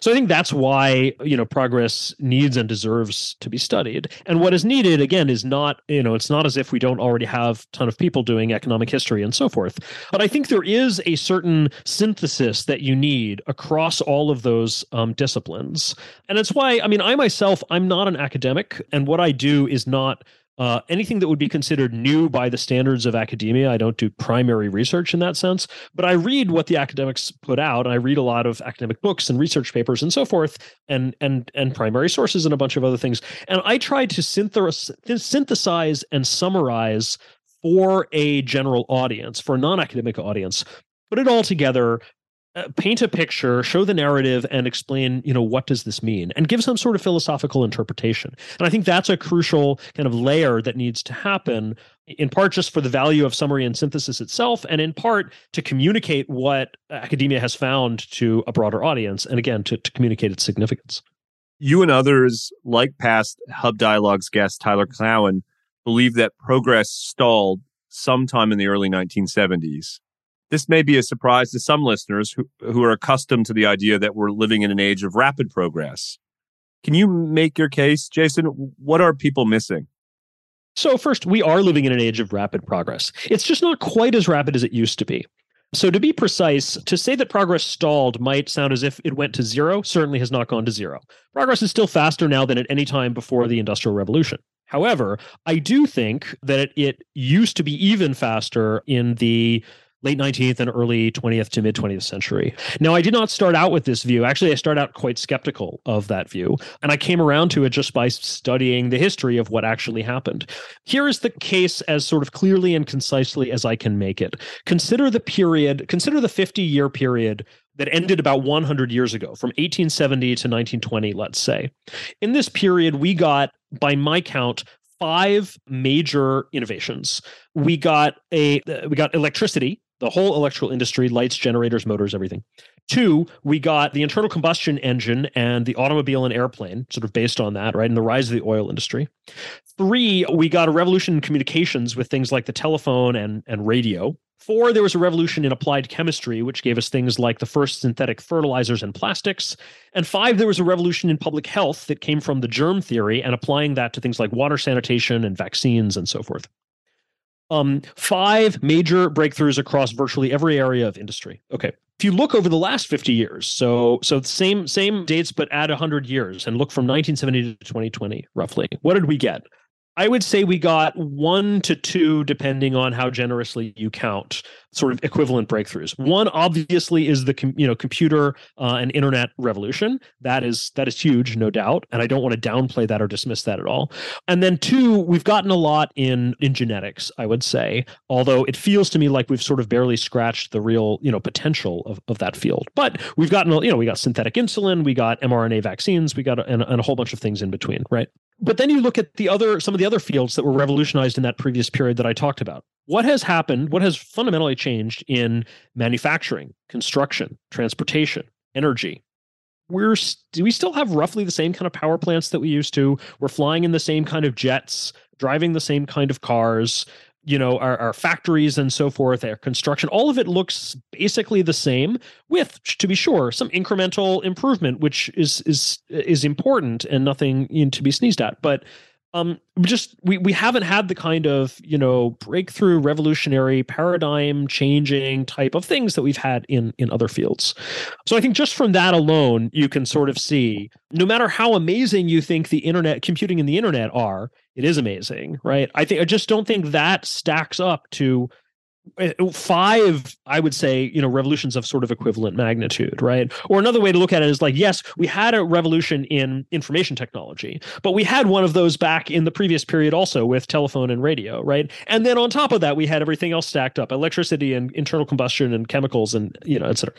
So 0.00 0.10
I 0.10 0.14
think 0.14 0.28
that's 0.28 0.52
why 0.52 1.12
you 1.22 1.36
know 1.36 1.44
progress 1.44 2.14
needs 2.18 2.56
and 2.56 2.68
deserves 2.68 3.36
to 3.40 3.50
be 3.50 3.58
studied. 3.58 4.10
And 4.26 4.40
what 4.40 4.54
is 4.54 4.64
needed 4.64 5.00
again 5.00 5.28
is 5.28 5.44
not 5.44 5.82
you 5.88 6.02
know 6.02 6.14
it's 6.14 6.30
not 6.30 6.46
as 6.46 6.56
if 6.56 6.72
we 6.72 6.78
don't 6.78 6.98
already 6.98 7.26
have 7.26 7.60
a 7.60 7.76
ton 7.76 7.88
of 7.88 7.98
people 7.98 8.22
doing 8.22 8.52
economic 8.52 8.88
history 8.88 9.22
and 9.22 9.34
so 9.34 9.50
forth. 9.50 9.78
But 10.10 10.22
I 10.22 10.28
think 10.28 10.48
there 10.48 10.64
is 10.64 11.02
a 11.04 11.16
certain 11.16 11.68
synthesis 11.84 12.64
that 12.64 12.80
you 12.80 12.96
need 12.96 13.42
across 13.46 14.00
all 14.00 14.30
of 14.30 14.42
those 14.42 14.82
um, 14.92 15.12
disciplines, 15.12 15.94
and 16.30 16.38
it's 16.38 16.52
why 16.52 16.80
I 16.82 16.88
mean 16.88 17.02
I 17.02 17.14
myself 17.16 17.62
I'm 17.70 17.86
not 17.86 18.08
an 18.08 18.16
academic, 18.16 18.80
and 18.92 19.06
what 19.06 19.20
I 19.20 19.30
do 19.30 19.66
is 19.66 19.86
not 19.86 20.24
uh, 20.58 20.80
anything 20.88 21.18
that 21.18 21.28
would 21.28 21.38
be 21.38 21.48
considered 21.48 21.94
new 21.94 22.28
by 22.28 22.48
the 22.48 22.58
standards 22.58 23.06
of 23.06 23.14
academia. 23.14 23.70
I 23.70 23.78
don't 23.78 23.96
do 23.96 24.10
primary 24.10 24.68
research 24.68 25.14
in 25.14 25.20
that 25.20 25.36
sense, 25.36 25.66
but 25.94 26.04
I 26.04 26.12
read 26.12 26.50
what 26.50 26.66
the 26.66 26.76
academics 26.76 27.30
put 27.30 27.58
out. 27.58 27.86
and 27.86 27.92
I 27.92 27.96
read 27.96 28.18
a 28.18 28.22
lot 28.22 28.46
of 28.46 28.60
academic 28.60 29.00
books 29.00 29.30
and 29.30 29.38
research 29.38 29.72
papers 29.72 30.02
and 30.02 30.12
so 30.12 30.24
forth, 30.24 30.58
and 30.88 31.16
and 31.20 31.50
and 31.54 31.74
primary 31.74 32.10
sources 32.10 32.44
and 32.44 32.52
a 32.52 32.58
bunch 32.58 32.76
of 32.76 32.84
other 32.84 32.98
things. 32.98 33.22
And 33.48 33.62
I 33.64 33.78
try 33.78 34.06
to 34.06 34.22
synthesize 34.22 36.04
and 36.12 36.26
summarize 36.26 37.18
for 37.62 38.08
a 38.12 38.42
general 38.42 38.84
audience, 38.88 39.40
for 39.40 39.54
a 39.54 39.58
non-academic 39.58 40.18
audience, 40.18 40.64
put 41.10 41.18
it 41.18 41.28
all 41.28 41.42
together 41.42 42.00
uh, 42.54 42.68
paint 42.76 43.00
a 43.00 43.08
picture 43.08 43.62
show 43.62 43.84
the 43.84 43.94
narrative 43.94 44.44
and 44.50 44.66
explain 44.66 45.22
you 45.24 45.32
know 45.32 45.42
what 45.42 45.66
does 45.66 45.84
this 45.84 46.02
mean 46.02 46.32
and 46.36 46.48
give 46.48 46.62
some 46.62 46.76
sort 46.76 46.94
of 46.94 47.02
philosophical 47.02 47.64
interpretation. 47.64 48.34
And 48.58 48.66
i 48.66 48.70
think 48.70 48.84
that's 48.84 49.08
a 49.08 49.16
crucial 49.16 49.80
kind 49.94 50.06
of 50.06 50.14
layer 50.14 50.60
that 50.62 50.76
needs 50.76 51.02
to 51.04 51.12
happen 51.12 51.76
in 52.06 52.28
part 52.28 52.52
just 52.52 52.70
for 52.70 52.80
the 52.80 52.88
value 52.88 53.24
of 53.24 53.34
summary 53.34 53.64
and 53.64 53.76
synthesis 53.76 54.20
itself 54.20 54.66
and 54.68 54.80
in 54.80 54.92
part 54.92 55.32
to 55.52 55.62
communicate 55.62 56.28
what 56.28 56.76
academia 56.90 57.40
has 57.40 57.54
found 57.54 58.10
to 58.10 58.44
a 58.46 58.52
broader 58.52 58.84
audience 58.84 59.24
and 59.24 59.38
again 59.38 59.62
to, 59.64 59.76
to 59.76 59.90
communicate 59.92 60.32
its 60.32 60.44
significance. 60.44 61.02
You 61.58 61.80
and 61.80 61.90
others 61.90 62.52
like 62.64 62.98
past 62.98 63.40
hub 63.50 63.78
dialogues 63.78 64.28
guest 64.28 64.60
tyler 64.60 64.86
cowen 64.86 65.42
believe 65.84 66.14
that 66.14 66.32
progress 66.38 66.90
stalled 66.90 67.60
sometime 67.88 68.52
in 68.52 68.58
the 68.58 68.66
early 68.66 68.90
1970s 68.90 70.00
this 70.52 70.68
may 70.68 70.82
be 70.82 70.98
a 70.98 71.02
surprise 71.02 71.50
to 71.50 71.58
some 71.58 71.82
listeners 71.82 72.30
who, 72.30 72.46
who 72.60 72.84
are 72.84 72.92
accustomed 72.92 73.46
to 73.46 73.54
the 73.54 73.64
idea 73.64 73.98
that 73.98 74.14
we're 74.14 74.30
living 74.30 74.60
in 74.60 74.70
an 74.70 74.78
age 74.78 75.02
of 75.02 75.14
rapid 75.14 75.50
progress. 75.50 76.18
Can 76.84 76.92
you 76.92 77.08
make 77.08 77.58
your 77.58 77.70
case, 77.70 78.06
Jason? 78.06 78.44
What 78.78 79.00
are 79.00 79.14
people 79.14 79.46
missing? 79.46 79.86
So, 80.76 80.98
first, 80.98 81.24
we 81.24 81.40
are 81.42 81.62
living 81.62 81.86
in 81.86 81.92
an 81.92 82.00
age 82.00 82.20
of 82.20 82.34
rapid 82.34 82.66
progress. 82.66 83.12
It's 83.30 83.44
just 83.44 83.62
not 83.62 83.80
quite 83.80 84.14
as 84.14 84.28
rapid 84.28 84.54
as 84.54 84.62
it 84.62 84.72
used 84.72 84.98
to 84.98 85.06
be. 85.06 85.24
So, 85.72 85.90
to 85.90 85.98
be 85.98 86.12
precise, 86.12 86.74
to 86.84 86.98
say 86.98 87.14
that 87.14 87.30
progress 87.30 87.64
stalled 87.64 88.20
might 88.20 88.50
sound 88.50 88.74
as 88.74 88.82
if 88.82 89.00
it 89.04 89.16
went 89.16 89.34
to 89.36 89.42
zero, 89.42 89.80
certainly 89.80 90.18
has 90.18 90.30
not 90.30 90.48
gone 90.48 90.66
to 90.66 90.72
zero. 90.72 91.00
Progress 91.32 91.62
is 91.62 91.70
still 91.70 91.86
faster 91.86 92.28
now 92.28 92.44
than 92.44 92.58
at 92.58 92.66
any 92.68 92.84
time 92.84 93.14
before 93.14 93.48
the 93.48 93.58
Industrial 93.58 93.94
Revolution. 93.94 94.38
However, 94.66 95.18
I 95.46 95.56
do 95.56 95.86
think 95.86 96.34
that 96.42 96.58
it, 96.58 96.72
it 96.76 97.02
used 97.14 97.56
to 97.58 97.62
be 97.62 97.72
even 97.86 98.12
faster 98.14 98.82
in 98.86 99.14
the 99.16 99.62
late 100.02 100.18
19th 100.18 100.60
and 100.60 100.70
early 100.70 101.10
20th 101.12 101.48
to 101.50 101.62
mid 101.62 101.74
20th 101.74 102.02
century. 102.02 102.54
Now, 102.80 102.94
I 102.94 103.02
did 103.02 103.12
not 103.12 103.30
start 103.30 103.54
out 103.54 103.72
with 103.72 103.84
this 103.84 104.02
view. 104.02 104.24
Actually, 104.24 104.52
I 104.52 104.56
started 104.56 104.80
out 104.80 104.94
quite 104.94 105.18
skeptical 105.18 105.80
of 105.86 106.08
that 106.08 106.28
view, 106.28 106.56
and 106.82 106.90
I 106.90 106.96
came 106.96 107.20
around 107.20 107.50
to 107.50 107.64
it 107.64 107.70
just 107.70 107.92
by 107.92 108.08
studying 108.08 108.90
the 108.90 108.98
history 108.98 109.36
of 109.36 109.50
what 109.50 109.64
actually 109.64 110.02
happened. 110.02 110.50
Here 110.84 111.08
is 111.08 111.20
the 111.20 111.30
case 111.30 111.80
as 111.82 112.06
sort 112.06 112.22
of 112.22 112.32
clearly 112.32 112.74
and 112.74 112.86
concisely 112.86 113.52
as 113.52 113.64
I 113.64 113.76
can 113.76 113.98
make 113.98 114.20
it. 114.20 114.36
Consider 114.66 115.10
the 115.10 115.20
period, 115.20 115.86
consider 115.88 116.20
the 116.20 116.28
50 116.28 116.62
year 116.62 116.88
period 116.88 117.46
that 117.76 117.88
ended 117.92 118.20
about 118.20 118.42
100 118.42 118.92
years 118.92 119.14
ago, 119.14 119.34
from 119.34 119.48
1870 119.50 120.26
to 120.26 120.30
1920, 120.30 121.12
let's 121.14 121.38
say. 121.38 121.70
In 122.20 122.32
this 122.32 122.48
period, 122.48 122.96
we 122.96 123.14
got, 123.14 123.50
by 123.80 123.96
my 123.96 124.20
count, 124.20 124.64
five 125.02 125.56
major 125.66 126.46
innovations. 126.52 127.20
We 127.56 127.76
got 127.76 128.14
a 128.32 128.60
we 128.88 128.94
got 128.94 129.12
electricity 129.16 129.81
the 130.02 130.10
whole 130.10 130.34
electrical 130.34 130.70
industry, 130.70 131.08
lights, 131.08 131.36
generators, 131.36 131.86
motors, 131.86 132.12
everything. 132.12 132.42
Two, 132.88 133.24
we 133.44 133.60
got 133.60 133.94
the 133.94 134.02
internal 134.02 134.28
combustion 134.28 134.78
engine 134.78 135.28
and 135.36 135.64
the 135.64 135.76
automobile 135.76 136.24
and 136.24 136.34
airplane, 136.34 136.86
sort 136.90 137.04
of 137.04 137.12
based 137.12 137.40
on 137.40 137.54
that, 137.54 137.76
right? 137.76 137.88
And 137.88 137.96
the 137.96 138.02
rise 138.02 138.28
of 138.28 138.34
the 138.34 138.44
oil 138.44 138.68
industry. 138.68 139.08
Three, 139.78 140.26
we 140.32 140.48
got 140.48 140.68
a 140.68 140.72
revolution 140.72 141.14
in 141.14 141.20
communications 141.20 141.94
with 141.94 142.08
things 142.08 142.32
like 142.32 142.46
the 142.46 142.52
telephone 142.52 143.14
and, 143.14 143.44
and 143.46 143.64
radio. 143.64 144.18
Four, 144.40 144.72
there 144.72 144.82
was 144.82 144.96
a 144.96 144.98
revolution 144.98 145.44
in 145.44 145.52
applied 145.52 145.88
chemistry, 145.88 146.42
which 146.42 146.64
gave 146.64 146.78
us 146.78 146.88
things 146.88 147.20
like 147.20 147.38
the 147.38 147.46
first 147.46 147.80
synthetic 147.80 148.20
fertilizers 148.20 148.82
and 148.82 148.92
plastics. 148.92 149.56
And 149.92 150.04
five, 150.04 150.36
there 150.36 150.48
was 150.48 150.58
a 150.58 150.64
revolution 150.64 151.10
in 151.10 151.16
public 151.16 151.46
health 151.46 151.86
that 151.86 152.00
came 152.00 152.20
from 152.20 152.40
the 152.40 152.48
germ 152.48 152.82
theory 152.82 153.22
and 153.22 153.34
applying 153.34 153.74
that 153.74 153.92
to 153.92 154.00
things 154.00 154.18
like 154.18 154.32
water 154.32 154.58
sanitation 154.58 155.22
and 155.22 155.36
vaccines 155.36 155.96
and 155.96 156.08
so 156.08 156.24
forth 156.24 156.48
um, 157.52 157.82
five 157.96 158.62
major 158.62 159.10
breakthroughs 159.10 159.58
across 159.58 159.92
virtually 159.92 160.32
every 160.32 160.58
area 160.58 160.88
of 160.88 160.96
industry. 160.96 161.42
Okay. 161.52 161.72
If 161.98 162.04
you 162.04 162.12
look 162.12 162.34
over 162.34 162.48
the 162.48 162.56
last 162.56 162.88
50 162.88 163.12
years, 163.12 163.46
so 163.46 164.00
so 164.02 164.20
same 164.22 164.66
same 164.66 165.04
dates 165.04 165.30
but 165.30 165.48
add 165.52 165.70
100 165.70 166.06
years 166.06 166.46
and 166.46 166.56
look 166.56 166.72
from 166.72 166.84
1970 166.86 167.54
to 167.54 167.64
2020 167.64 168.26
roughly. 168.34 168.68
What 168.80 168.94
did 168.94 169.04
we 169.04 169.16
get? 169.16 169.42
I 169.96 170.08
would 170.08 170.24
say 170.24 170.44
we 170.44 170.58
got 170.58 170.96
one 170.96 171.60
to 171.62 171.76
two, 171.76 172.24
depending 172.24 172.74
on 172.74 172.92
how 172.92 173.10
generously 173.10 173.74
you 173.76 173.90
count, 173.90 174.42
sort 174.72 174.92
of 174.92 175.00
equivalent 175.04 175.50
breakthroughs. 175.50 175.98
One 175.98 176.28
obviously 176.28 177.08
is 177.08 177.26
the 177.26 177.34
com- 177.34 177.52
you 177.58 177.66
know 177.66 177.74
computer 177.74 178.34
uh, 178.58 178.78
and 178.80 178.90
internet 178.94 179.30
revolution. 179.36 180.00
That 180.22 180.44
is 180.44 180.72
that 180.76 180.88
is 180.88 180.98
huge, 180.98 181.36
no 181.36 181.50
doubt, 181.50 181.84
and 181.92 182.00
I 182.00 182.06
don't 182.06 182.22
want 182.22 182.34
to 182.34 182.40
downplay 182.40 182.88
that 182.88 183.02
or 183.02 183.06
dismiss 183.06 183.42
that 183.42 183.60
at 183.60 183.66
all. 183.66 183.92
And 184.28 184.42
then 184.42 184.56
two, 184.56 185.00
we've 185.00 185.24
gotten 185.24 185.50
a 185.50 185.56
lot 185.56 185.92
in 185.94 186.34
in 186.40 186.54
genetics. 186.54 187.10
I 187.18 187.26
would 187.26 187.42
say, 187.42 187.84
although 188.08 188.44
it 188.44 188.56
feels 188.56 188.88
to 188.90 188.98
me 188.98 189.10
like 189.10 189.28
we've 189.28 189.42
sort 189.42 189.60
of 189.60 189.68
barely 189.68 189.98
scratched 189.98 190.52
the 190.52 190.60
real 190.62 190.98
you 191.02 191.12
know 191.12 191.20
potential 191.20 191.82
of 191.84 192.00
of 192.08 192.16
that 192.18 192.34
field. 192.34 192.68
But 192.74 193.00
we've 193.18 193.30
gotten 193.30 193.52
you 193.62 193.70
know 193.70 193.76
we 193.76 193.86
got 193.86 193.98
synthetic 193.98 194.34
insulin, 194.34 194.84
we 194.84 194.94
got 194.94 195.20
mRNA 195.20 195.62
vaccines, 195.62 196.16
we 196.16 196.22
got 196.22 196.38
a, 196.38 196.46
and, 196.46 196.62
and 196.62 196.80
a 196.80 196.82
whole 196.82 196.96
bunch 196.96 197.12
of 197.12 197.18
things 197.18 197.42
in 197.42 197.50
between, 197.50 197.84
right? 197.90 198.08
But 198.42 198.56
then 198.56 198.68
you 198.68 198.80
look 198.80 198.98
at 198.98 199.14
the 199.14 199.28
other 199.28 199.60
some 199.60 199.74
of 199.74 199.78
the 199.78 199.86
other 199.86 200.00
fields 200.00 200.34
that 200.34 200.44
were 200.44 200.52
revolutionized 200.52 201.16
in 201.16 201.22
that 201.22 201.38
previous 201.38 201.70
period 201.70 201.96
that 201.96 202.06
I 202.06 202.12
talked 202.12 202.40
about. 202.40 202.64
What 202.86 203.04
has 203.04 203.22
happened? 203.22 203.70
What 203.70 203.82
has 203.82 203.96
fundamentally 203.96 204.56
changed 204.56 205.04
in 205.06 205.44
manufacturing, 205.74 206.52
construction, 206.68 207.38
transportation, 207.50 208.24
energy? 208.54 209.02
We're 209.68 209.96
do 210.32 210.42
we 210.42 210.50
still 210.50 210.72
have 210.72 210.90
roughly 210.92 211.24
the 211.24 211.30
same 211.30 211.52
kind 211.52 211.66
of 211.66 211.72
power 211.72 211.96
plants 211.96 212.30
that 212.30 212.40
we 212.40 212.48
used 212.48 212.74
to? 212.74 212.98
We're 213.20 213.28
flying 213.28 213.64
in 213.64 213.72
the 213.72 213.80
same 213.80 214.04
kind 214.04 214.24
of 214.24 214.34
jets, 214.34 214.92
driving 215.18 215.52
the 215.52 215.60
same 215.60 215.86
kind 215.86 216.10
of 216.10 216.20
cars. 216.20 216.84
You 217.24 217.38
know, 217.38 217.58
our, 217.58 217.78
our 217.78 217.92
factories 217.92 218.58
and 218.58 218.72
so 218.72 218.90
forth, 218.90 219.24
our 219.24 219.36
construction, 219.36 219.88
all 219.90 220.10
of 220.10 220.18
it 220.18 220.26
looks 220.26 220.76
basically 220.90 221.42
the 221.42 221.52
same, 221.52 221.98
with, 222.28 222.60
to 222.78 222.88
be 222.88 222.94
sure, 222.94 223.30
some 223.30 223.48
incremental 223.50 224.24
improvement, 224.24 224.80
which 224.80 225.08
is 225.14 225.40
is 225.42 225.78
is 225.88 226.24
important 226.24 226.84
and 226.86 227.04
nothing 227.04 227.46
you 227.50 227.66
know, 227.66 227.70
to 227.70 227.82
be 227.82 227.90
sneezed 227.90 228.20
at. 228.20 228.42
But 228.42 228.64
um 229.14 229.38
just 229.60 229.94
we 230.02 230.18
we 230.18 230.32
haven't 230.32 230.62
had 230.62 230.88
the 230.88 230.94
kind 230.94 231.26
of 231.26 231.58
you 231.62 231.76
know 231.76 232.10
breakthrough 232.20 232.78
revolutionary 232.78 233.62
paradigm 233.62 234.46
changing 234.46 235.26
type 235.26 235.54
of 235.54 235.64
things 235.64 235.94
that 235.94 236.02
we've 236.02 236.16
had 236.16 236.46
in 236.48 236.72
in 236.78 236.90
other 236.90 237.08
fields. 237.08 237.54
So 238.06 238.16
i 238.16 238.20
think 238.20 238.34
just 238.34 238.54
from 238.54 238.72
that 238.72 238.94
alone 238.94 239.50
you 239.52 239.68
can 239.68 239.86
sort 239.86 240.08
of 240.08 240.18
see 240.18 240.70
no 240.92 241.06
matter 241.06 241.28
how 241.28 241.54
amazing 241.54 242.08
you 242.08 242.20
think 242.20 242.48
the 242.48 242.58
internet 242.58 243.02
computing 243.02 243.38
and 243.40 243.48
the 243.48 243.58
internet 243.58 243.90
are 243.92 244.30
it 244.54 244.64
is 244.64 244.76
amazing 244.78 245.38
right? 245.44 245.70
I 245.74 245.84
think 245.84 246.00
i 246.00 246.04
just 246.04 246.28
don't 246.28 246.46
think 246.46 246.66
that 246.66 247.04
stacks 247.04 247.60
up 247.60 247.88
to 247.92 248.28
Uh, 248.98 249.12
five 249.30 250.16
i 250.26 250.40
would 250.40 250.52
say 250.52 250.90
you 250.92 251.00
know 251.00 251.08
revolutions 251.08 251.54
of 251.54 251.64
sort 251.64 251.84
of 251.84 251.90
equivalent 251.92 252.36
magnitude 252.36 253.00
right? 253.00 253.32
Or 253.48 253.60
another 253.60 253.80
way 253.80 253.92
to 253.92 253.98
look 253.98 254.12
at 254.12 254.22
it 254.22 254.28
is 254.28 254.42
like 254.42 254.56
yes 254.56 254.82
we 254.96 255.06
had 255.06 255.34
a 255.34 255.44
revolution 255.44 256.04
in 256.06 256.44
information 256.50 256.96
technology 256.96 257.60
but 257.82 257.92
we 257.92 258.02
had 258.02 258.26
one 258.26 258.42
of 258.42 258.54
those 258.54 258.76
back 258.76 259.08
in 259.08 259.24
the 259.24 259.30
previous 259.30 259.64
period 259.64 259.94
also 259.94 260.26
with 260.26 260.48
telephone 260.48 260.90
and 260.90 261.00
radio 261.00 261.40
right? 261.42 261.70
And 261.86 262.04
then 262.04 262.18
on 262.18 262.28
top 262.28 262.50
of 262.50 262.60
that 262.60 262.76
we 262.76 262.86
had 262.86 263.02
everything 263.02 263.30
else 263.30 263.46
stacked 263.46 263.78
up 263.78 263.92
electricity 263.92 264.52
and 264.52 264.72
internal 264.72 265.06
combustion 265.06 265.54
and 265.54 265.68
chemicals 265.68 266.12
and 266.12 266.36
you 266.44 266.58
know 266.58 266.66
et 266.66 266.78
cetera 266.78 266.94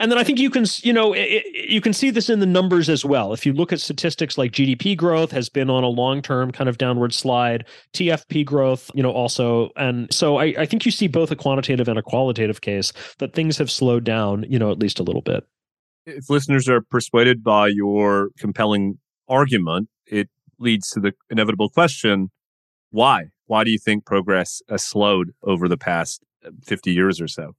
and 0.00 0.10
then 0.10 0.18
I 0.18 0.24
think 0.24 0.38
you 0.38 0.48
can, 0.48 0.64
you 0.78 0.94
know, 0.94 1.12
it, 1.12 1.44
you 1.54 1.82
can 1.82 1.92
see 1.92 2.08
this 2.08 2.30
in 2.30 2.40
the 2.40 2.46
numbers 2.46 2.88
as 2.88 3.04
well. 3.04 3.34
If 3.34 3.44
you 3.44 3.52
look 3.52 3.70
at 3.70 3.80
statistics 3.80 4.38
like 4.38 4.50
GDP 4.50 4.96
growth 4.96 5.30
has 5.32 5.50
been 5.50 5.68
on 5.68 5.84
a 5.84 5.88
long-term 5.88 6.52
kind 6.52 6.70
of 6.70 6.78
downward 6.78 7.12
slide, 7.12 7.66
TFP 7.92 8.46
growth, 8.46 8.90
you 8.94 9.02
know, 9.02 9.12
also, 9.12 9.70
and 9.76 10.12
so 10.12 10.38
I, 10.38 10.54
I 10.58 10.66
think 10.66 10.86
you 10.86 10.90
see 10.90 11.06
both 11.06 11.30
a 11.30 11.36
quantitative 11.36 11.86
and 11.86 11.98
a 11.98 12.02
qualitative 12.02 12.62
case 12.62 12.94
that 13.18 13.34
things 13.34 13.58
have 13.58 13.70
slowed 13.70 14.04
down, 14.04 14.46
you 14.48 14.58
know, 14.58 14.70
at 14.70 14.78
least 14.78 14.98
a 14.98 15.02
little 15.02 15.20
bit. 15.20 15.46
If 16.06 16.30
listeners 16.30 16.66
are 16.66 16.80
persuaded 16.80 17.44
by 17.44 17.68
your 17.68 18.30
compelling 18.38 18.98
argument, 19.28 19.90
it 20.06 20.30
leads 20.58 20.88
to 20.92 21.00
the 21.00 21.12
inevitable 21.28 21.68
question: 21.68 22.30
Why? 22.90 23.26
Why 23.46 23.64
do 23.64 23.70
you 23.70 23.78
think 23.78 24.06
progress 24.06 24.62
has 24.70 24.82
slowed 24.82 25.32
over 25.42 25.68
the 25.68 25.76
past 25.76 26.22
fifty 26.64 26.92
years 26.92 27.20
or 27.20 27.28
so? 27.28 27.54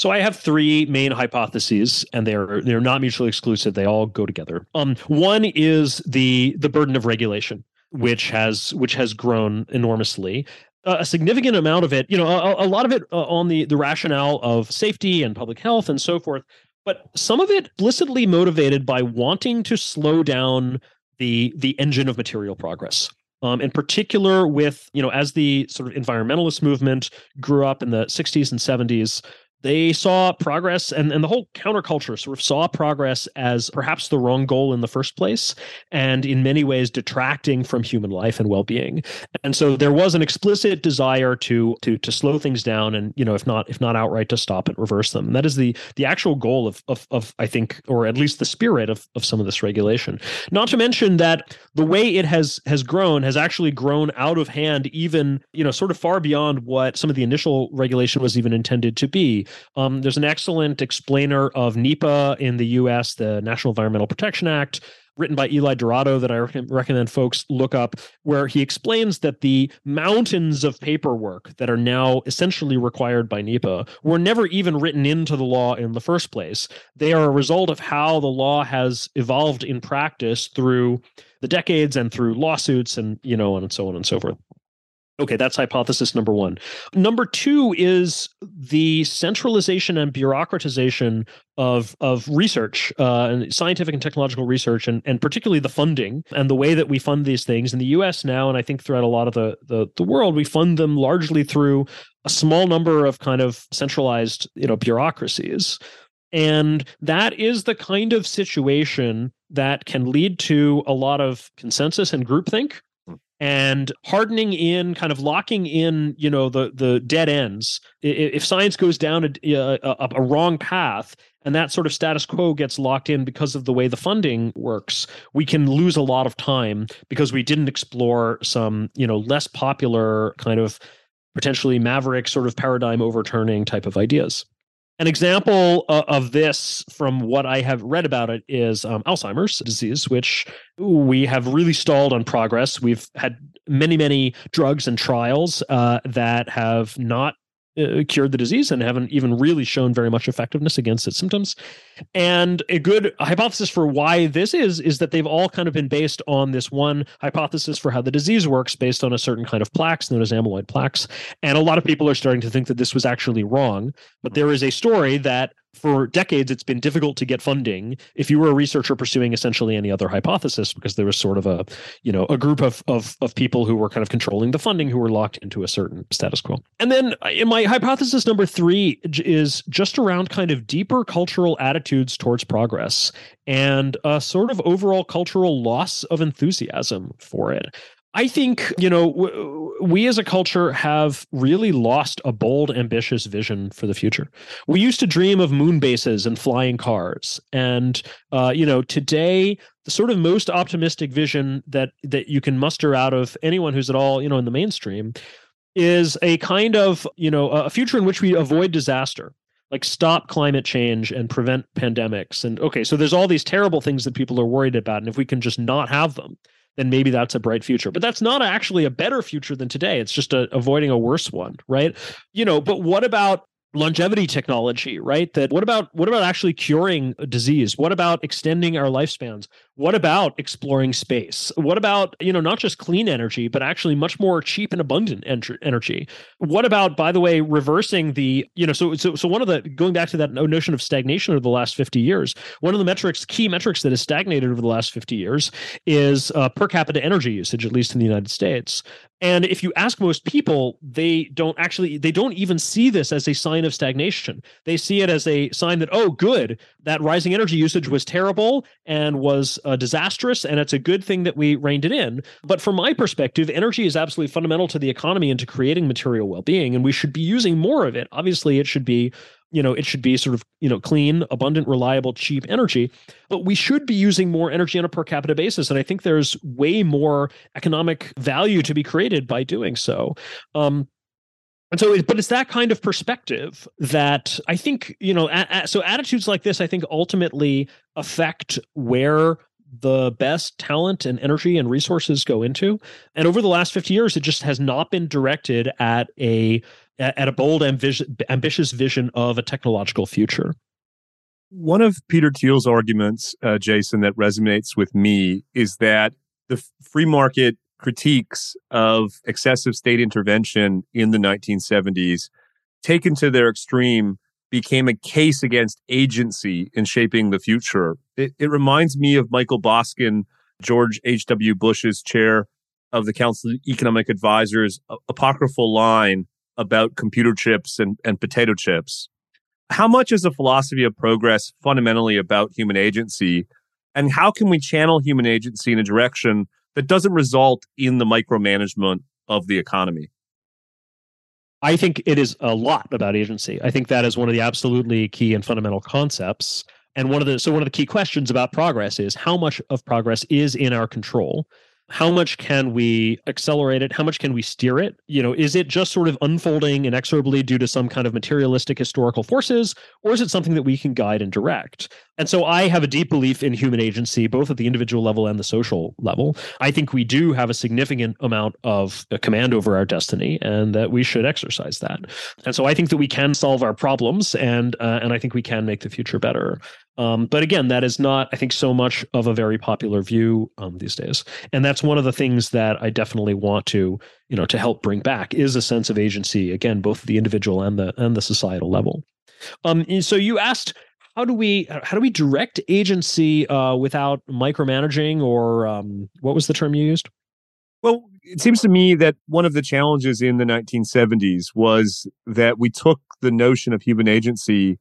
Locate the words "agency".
315.88-316.70, 332.76-333.46, 335.26-335.72, 343.14-343.60, 363.80-364.26, 385.98-386.52, 392.68-393.46, 404.06-404.78